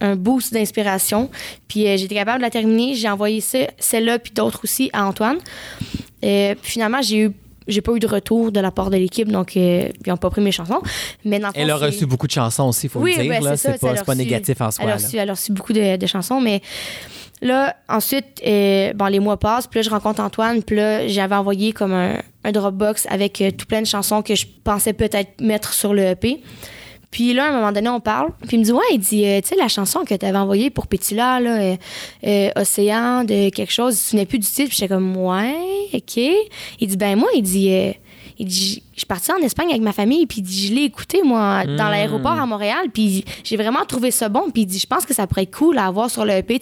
un 0.00 0.16
boost 0.16 0.52
d'inspiration. 0.52 1.30
Puis 1.66 1.86
euh, 1.86 1.96
j'étais 1.96 2.14
capable 2.14 2.38
de 2.38 2.44
la 2.44 2.50
terminer. 2.50 2.94
J'ai 2.94 3.08
envoyé 3.08 3.40
celle-là, 3.40 4.18
puis 4.18 4.32
d'autres 4.32 4.60
aussi 4.64 4.90
à 4.92 5.06
Antoine. 5.06 5.38
Euh, 6.24 6.54
puis 6.60 6.72
finalement, 6.72 7.02
j'ai 7.02 7.24
eu 7.24 7.32
j'ai 7.68 7.82
pas 7.82 7.92
eu 7.92 7.98
de 7.98 8.06
retour 8.06 8.50
de 8.50 8.60
la 8.60 8.70
part 8.70 8.88
de 8.88 8.96
l'équipe, 8.96 9.28
donc 9.28 9.56
euh, 9.56 9.90
ils 10.04 10.10
ont 10.10 10.16
pas 10.16 10.30
pris 10.30 10.40
mes 10.40 10.52
chansons. 10.52 10.80
Mais 11.24 11.38
dans 11.38 11.48
le 11.48 11.52
fond, 11.52 11.60
Elle 11.60 11.70
a 11.70 11.76
reçu 11.76 12.06
beaucoup 12.06 12.26
de 12.26 12.32
chansons 12.32 12.68
aussi, 12.68 12.86
il 12.86 12.88
faut 12.88 13.00
oui, 13.00 13.14
le 13.16 13.24
dire. 13.24 13.42
ben, 13.42 13.56
c'est 13.56 13.78
pas, 13.78 13.92
pas 13.94 14.14
négatif 14.14 14.60
en 14.60 14.70
soi. 14.70 14.84
Elle 14.84 14.90
a 14.90 14.94
reçu, 14.94 15.16
elle 15.16 15.28
a 15.28 15.34
reçu 15.34 15.52
beaucoup 15.52 15.74
de, 15.74 15.96
de 15.96 16.06
chansons, 16.06 16.40
mais 16.40 16.62
là, 17.42 17.76
ensuite, 17.88 18.42
euh, 18.46 18.92
bon, 18.94 19.06
les 19.06 19.20
mois 19.20 19.36
passent, 19.38 19.66
puis 19.66 19.78
là, 19.78 19.82
je 19.82 19.90
rencontre 19.90 20.20
Antoine, 20.20 20.62
puis 20.62 20.76
là, 20.76 21.06
j'avais 21.08 21.34
envoyé 21.34 21.72
comme 21.72 21.92
un, 21.92 22.22
un 22.44 22.52
Dropbox 22.52 23.06
avec 23.10 23.40
euh, 23.40 23.50
tout 23.50 23.66
plein 23.66 23.82
de 23.82 23.86
chansons 23.86 24.22
que 24.22 24.34
je 24.34 24.46
pensais 24.64 24.94
peut-être 24.94 25.40
mettre 25.40 25.74
sur 25.74 25.92
le 25.92 26.02
EP. 26.04 26.40
Puis 27.10 27.32
là, 27.32 27.46
à 27.46 27.48
un 27.48 27.52
moment 27.52 27.72
donné, 27.72 27.88
on 27.88 28.00
parle. 28.00 28.30
Puis 28.46 28.56
il 28.56 28.60
me 28.60 28.64
dit, 28.64 28.72
ouais, 28.72 28.84
il 28.92 28.98
dit, 28.98 29.24
euh, 29.26 29.40
tu 29.40 29.48
sais, 29.48 29.56
la 29.56 29.68
chanson 29.68 30.04
que 30.04 30.14
tu 30.14 30.26
avais 30.26 30.38
envoyée 30.38 30.70
pour 30.70 30.86
Pétula, 30.86 31.40
là, 31.40 31.58
euh, 31.58 31.76
euh, 32.26 32.50
Océan, 32.56 33.24
de 33.24 33.48
quelque 33.50 33.72
chose, 33.72 33.98
se 33.98 34.10
souvenait 34.10 34.26
plus 34.26 34.38
du 34.38 34.46
titre? 34.46 34.68
Puis 34.68 34.76
j'étais 34.78 34.94
comme, 34.94 35.16
ouais, 35.16 35.56
OK. 35.94 36.16
Il 36.16 36.86
dit, 36.86 36.96
ben 36.96 37.16
moi, 37.16 37.28
il 37.34 37.42
dit, 37.42 37.72
euh, 37.72 37.92
il 38.38 38.46
dit, 38.46 38.82
je 38.98 39.02
suis 39.02 39.06
partie 39.06 39.30
en 39.32 39.36
Espagne 39.36 39.68
avec 39.70 39.80
ma 39.82 39.92
famille, 39.92 40.26
puis 40.26 40.42
je 40.44 40.72
l'ai 40.74 40.82
écouté, 40.82 41.22
moi, 41.24 41.64
dans 41.64 41.86
Mm. 41.88 41.90
l'aéroport 41.90 42.32
à 42.32 42.46
Montréal, 42.46 42.88
puis 42.92 43.24
j'ai 43.44 43.56
vraiment 43.56 43.84
trouvé 43.86 44.10
ça 44.10 44.28
bon. 44.28 44.50
Puis 44.52 44.66
je 44.68 44.86
pense 44.86 45.06
que 45.06 45.14
ça 45.14 45.26
pourrait 45.28 45.44
être 45.44 45.56
cool 45.56 45.78
à 45.78 45.86
avoir 45.86 46.10
sur 46.10 46.24
le 46.24 46.32
EP. 46.32 46.58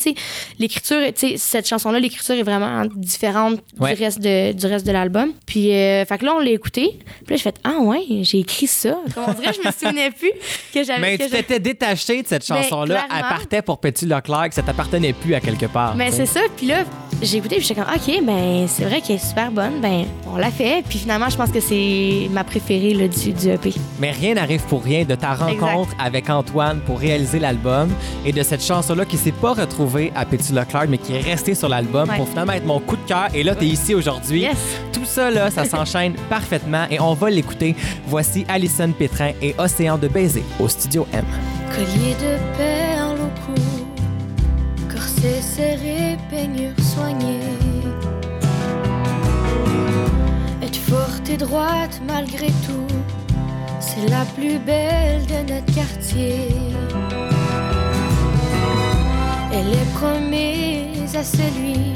L'écriture, 0.58 0.98
cette 1.36 1.66
chanson-là, 1.66 1.98
l'écriture 1.98 2.34
est 2.34 2.42
vraiment 2.42 2.84
différente 2.94 3.60
Ouais. 3.80 3.94
du 3.94 4.02
reste 4.02 4.20
de, 4.20 4.52
du 4.52 4.66
reste 4.66 4.86
de 4.86 4.92
l'album. 4.92 5.32
Puis, 5.46 5.72
euh, 5.72 6.04
fait 6.04 6.18
que 6.18 6.24
là, 6.26 6.34
on 6.36 6.40
l'a 6.40 6.50
écouté. 6.50 6.98
Puis 7.24 7.30
là, 7.30 7.36
j'ai 7.36 7.42
fait, 7.42 7.56
ah 7.64 7.78
ouais, 7.80 8.04
j'ai 8.22 8.40
écrit 8.40 8.66
ça. 8.66 8.96
Comme 9.14 9.24
on 9.28 9.32
dirait, 9.32 9.52
je 9.54 9.66
me 9.66 9.72
souvenais 9.72 10.10
plus 10.10 10.30
que 10.74 10.84
j'avais. 10.84 11.00
Mais 11.00 11.18
que 11.18 11.24
tu 11.24 11.30
t'étais 11.30 11.58
détaché 11.60 12.22
de 12.22 12.26
cette 12.28 12.46
Ben, 12.48 12.62
chanson-là. 12.62 13.06
Elle 13.14 13.20
partait 13.22 13.62
pour 13.62 13.78
Petit 13.78 14.04
Leclerc, 14.06 14.48
que 14.50 14.54
ça 14.54 14.62
t'appartenait 14.62 15.12
plus 15.14 15.34
à 15.34 15.40
quelque 15.40 15.66
part. 15.66 15.96
Sais. 15.96 16.10
c'est 16.10 16.26
ça. 16.26 16.40
Puis 16.56 16.66
là, 16.66 16.84
j'ai 17.22 17.38
écouté, 17.38 17.56
puis 17.56 17.64
j'étais 17.66 17.80
comme, 17.80 17.92
OK, 17.94 18.24
ben, 18.24 18.66
c'est 18.68 18.84
vrai 18.84 19.00
qu'elle 19.00 19.16
est 19.16 19.26
super 19.26 19.50
bonne. 19.50 19.80
Ben, 19.80 20.04
on 20.30 20.36
l'a 20.36 20.50
fait. 20.50 20.84
Puis 20.88 20.98
finalement, 20.98 21.28
je 21.30 21.36
pense 21.36 21.50
que 21.50 21.60
c'est 21.60 22.25
ma 22.28 22.44
préférée 22.44 22.94
là, 22.94 23.08
du, 23.08 23.32
du 23.32 23.48
EP. 23.50 23.74
Mais 23.98 24.10
rien 24.10 24.34
n'arrive 24.34 24.62
pour 24.64 24.82
rien 24.82 25.04
de 25.04 25.14
ta 25.14 25.34
rencontre 25.34 25.92
avec 25.98 26.28
Antoine 26.30 26.80
pour 26.80 26.98
réaliser 26.98 27.38
l'album 27.38 27.88
et 28.24 28.32
de 28.32 28.42
cette 28.42 28.62
chanson-là 28.64 29.04
qui 29.04 29.16
s'est 29.16 29.32
pas 29.32 29.52
retrouvée 29.54 30.12
à 30.14 30.24
Petit 30.24 30.52
Leclerc, 30.52 30.86
mais 30.88 30.98
qui 30.98 31.14
est 31.14 31.20
restée 31.20 31.54
sur 31.54 31.68
l'album 31.68 32.08
Ouais. 32.08 32.16
pour 32.16 32.28
finalement 32.28 32.52
être 32.52 32.66
mon 32.66 32.80
coup 32.80 32.96
de 32.96 33.06
cœur. 33.08 33.28
Et 33.34 33.42
là, 33.42 33.54
tu 33.54 33.64
es 33.64 33.68
ici 33.68 33.94
aujourd'hui. 33.94 34.40
Yes. 34.42 34.56
Tout 34.92 35.04
ça, 35.04 35.30
là, 35.30 35.50
ça 35.50 35.64
s'enchaîne 35.66 36.14
parfaitement 36.28 36.84
et 36.90 37.00
on 37.00 37.14
va 37.14 37.30
l'écouter. 37.30 37.74
Voici 38.06 38.44
Alison 38.48 38.92
Pétrin 38.92 39.30
et 39.42 39.54
Océan 39.58 39.98
de 39.98 40.08
baiser 40.08 40.44
au 40.60 40.68
Studio 40.68 41.06
M. 41.12 41.24
Collier 41.74 42.14
de 42.14 42.56
perles 42.56 43.18
au 43.20 43.52
cou, 43.52 43.60
corset 44.90 45.40
serré, 45.42 46.16
peignure 46.30 46.72
soignée. 46.80 47.40
Être 50.66 50.78
forte 50.78 51.30
et 51.30 51.36
droite 51.36 52.00
malgré 52.08 52.48
tout, 52.66 52.92
c'est 53.78 54.08
la 54.08 54.24
plus 54.24 54.58
belle 54.58 55.24
de 55.26 55.52
notre 55.52 55.72
quartier. 55.72 56.48
Elle 59.52 59.72
est 59.72 59.92
promise 59.94 61.14
à 61.14 61.22
celui 61.22 61.92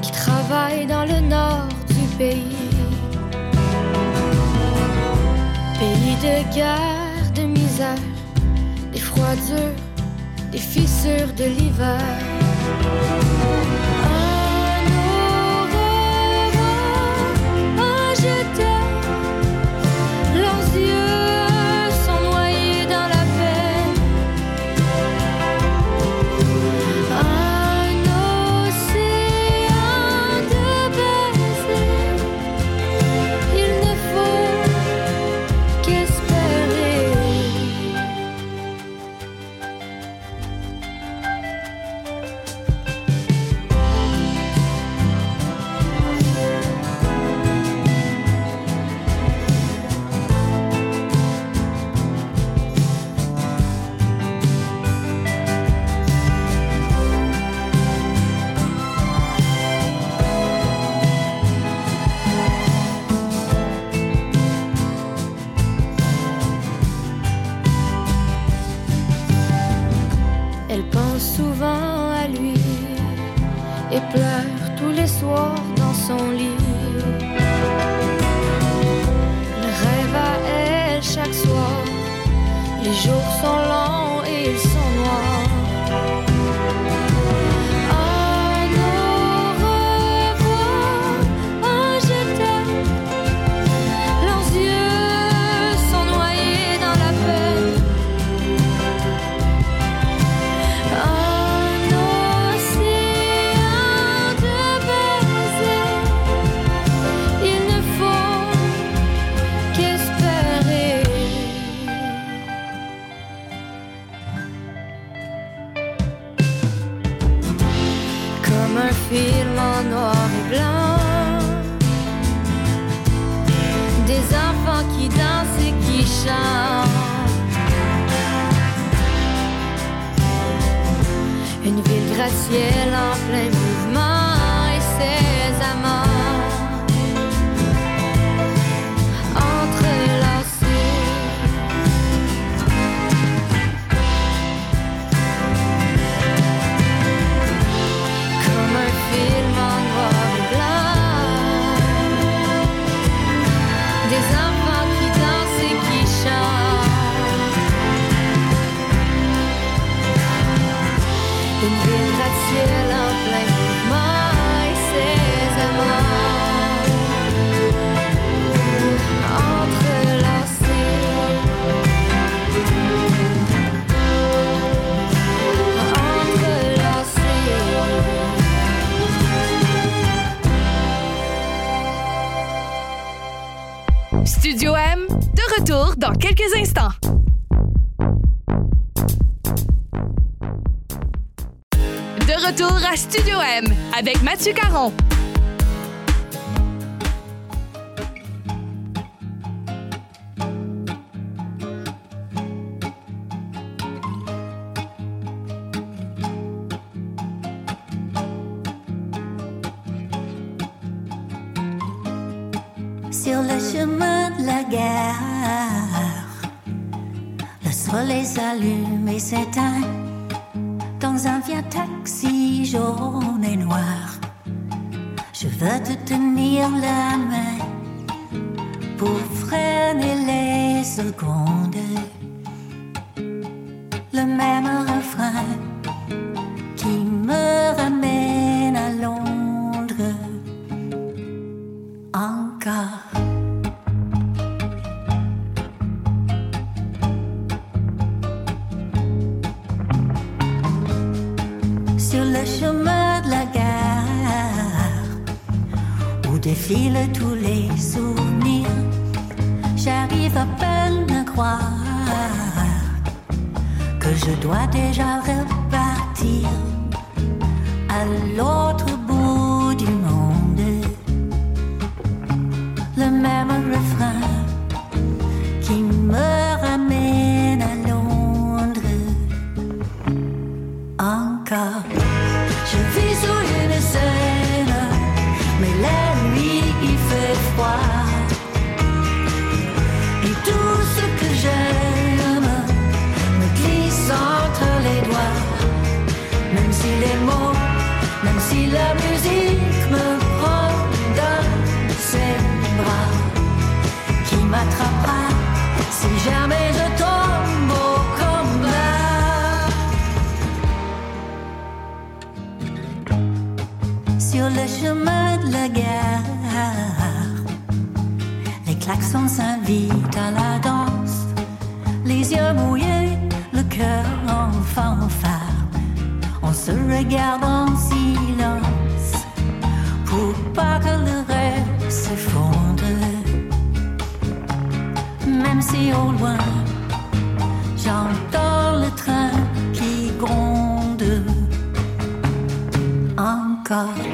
qui 0.00 0.12
travaille 0.12 0.86
dans 0.86 1.04
le 1.04 1.20
nord 1.28 1.68
du 1.88 2.16
pays. 2.16 2.56
Pays 5.78 6.16
de 6.22 6.54
guerre, 6.54 7.32
de 7.34 7.42
misère 7.42 8.06
des 8.94 9.00
froidures, 9.00 9.76
des 10.50 10.58
fissures 10.58 11.34
de 11.36 11.44
l'hiver. 11.44 12.00
Un 18.30 18.54
je 18.54 18.69
son. 76.10 76.56
Elle 79.56 79.70
rêve 79.84 80.14
à 80.14 80.32
elle 80.48 81.02
chaque 81.02 81.34
soir. 81.34 81.76
Les 82.82 82.94
jours 82.94 83.28
sont 83.40 83.60
longs 83.70 83.99
avec 194.00 194.22
Mathieu 194.22 194.54
Caron. 194.54 194.94
Sur 213.10 213.42
le 213.42 213.60
chemin 213.60 214.30
de 214.30 214.46
la 214.46 214.62
gare, 214.64 215.12
le 217.66 217.70
soleil 217.70 218.24
s'allume 218.24 219.06
et 219.08 219.18
s'éteint 219.18 220.09
un 221.26 221.40
vieux 221.40 221.62
taxi 221.70 222.64
jaune 222.64 223.44
et 223.44 223.56
noir. 223.56 224.20
Je 225.32 225.48
veux 225.48 225.82
te 225.82 225.92
tenir 226.08 226.68
la 226.70 227.16
main 227.16 227.58
pour 228.96 229.18
freiner 229.42 230.16
les 230.30 230.84
secondes. 230.84 231.76
Le 234.12 234.24
même 234.24 234.89
Sur 314.32 314.48
le 314.48 314.64
chemin 314.68 315.38
de 315.38 315.50
la 315.50 315.68
gare, 315.68 316.22
les 318.64 318.76
klaxons 318.76 319.26
s'invitent 319.26 320.16
à 320.16 320.30
la 320.30 320.58
danse, 320.60 321.26
les 322.04 322.32
yeux 322.32 322.52
mouillés, 322.54 323.18
le 323.52 323.62
cœur 323.64 324.06
en 324.28 324.52
fanfare. 324.62 325.66
On 326.44 326.52
se 326.52 326.70
regarde 326.70 327.42
en 327.42 327.76
silence 327.76 329.10
pour 330.04 330.32
pas 330.54 330.78
que 330.78 330.94
le 331.08 331.16
rêve 331.26 331.90
s'effondre. 331.90 332.84
Même 335.26 335.60
si 335.60 335.92
au 335.92 336.12
loin, 336.12 336.38
j'entends 337.76 338.78
le 338.78 338.90
train 338.94 339.32
qui 339.72 340.12
gronde. 340.20 341.24
Encore, 343.18 344.09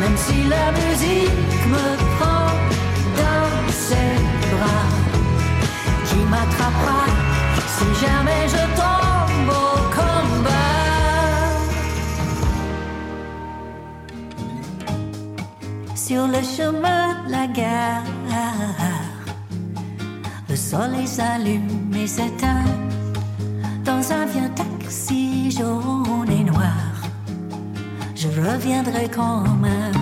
même 0.00 0.16
si 0.16 0.38
la 0.48 0.72
musique 0.72 1.62
me 1.74 1.86
prend 2.16 2.50
dans 3.20 3.72
ses 3.84 4.16
bras, 4.52 4.88
qui 6.06 6.20
m'attrapera 6.30 7.04
si 7.76 7.88
jamais 8.04 8.44
je 8.54 8.62
tombe 8.80 9.50
au 9.64 9.74
combat. 9.96 10.80
Sur 15.94 16.24
le 16.26 16.42
chemin 16.56 17.04
de 17.26 17.30
la 17.30 17.46
gare, 17.46 18.04
le 20.48 20.56
soleil 20.56 21.06
s'allume 21.06 21.94
et 21.94 22.06
s'éteint 22.06 22.64
dans 23.84 24.02
un 24.12 24.24
vieux 24.26 24.50
taxi 24.56 25.50
jaune 25.50 25.99
reviendrai 28.40 29.08
comme 29.08 29.64
un 29.64 29.99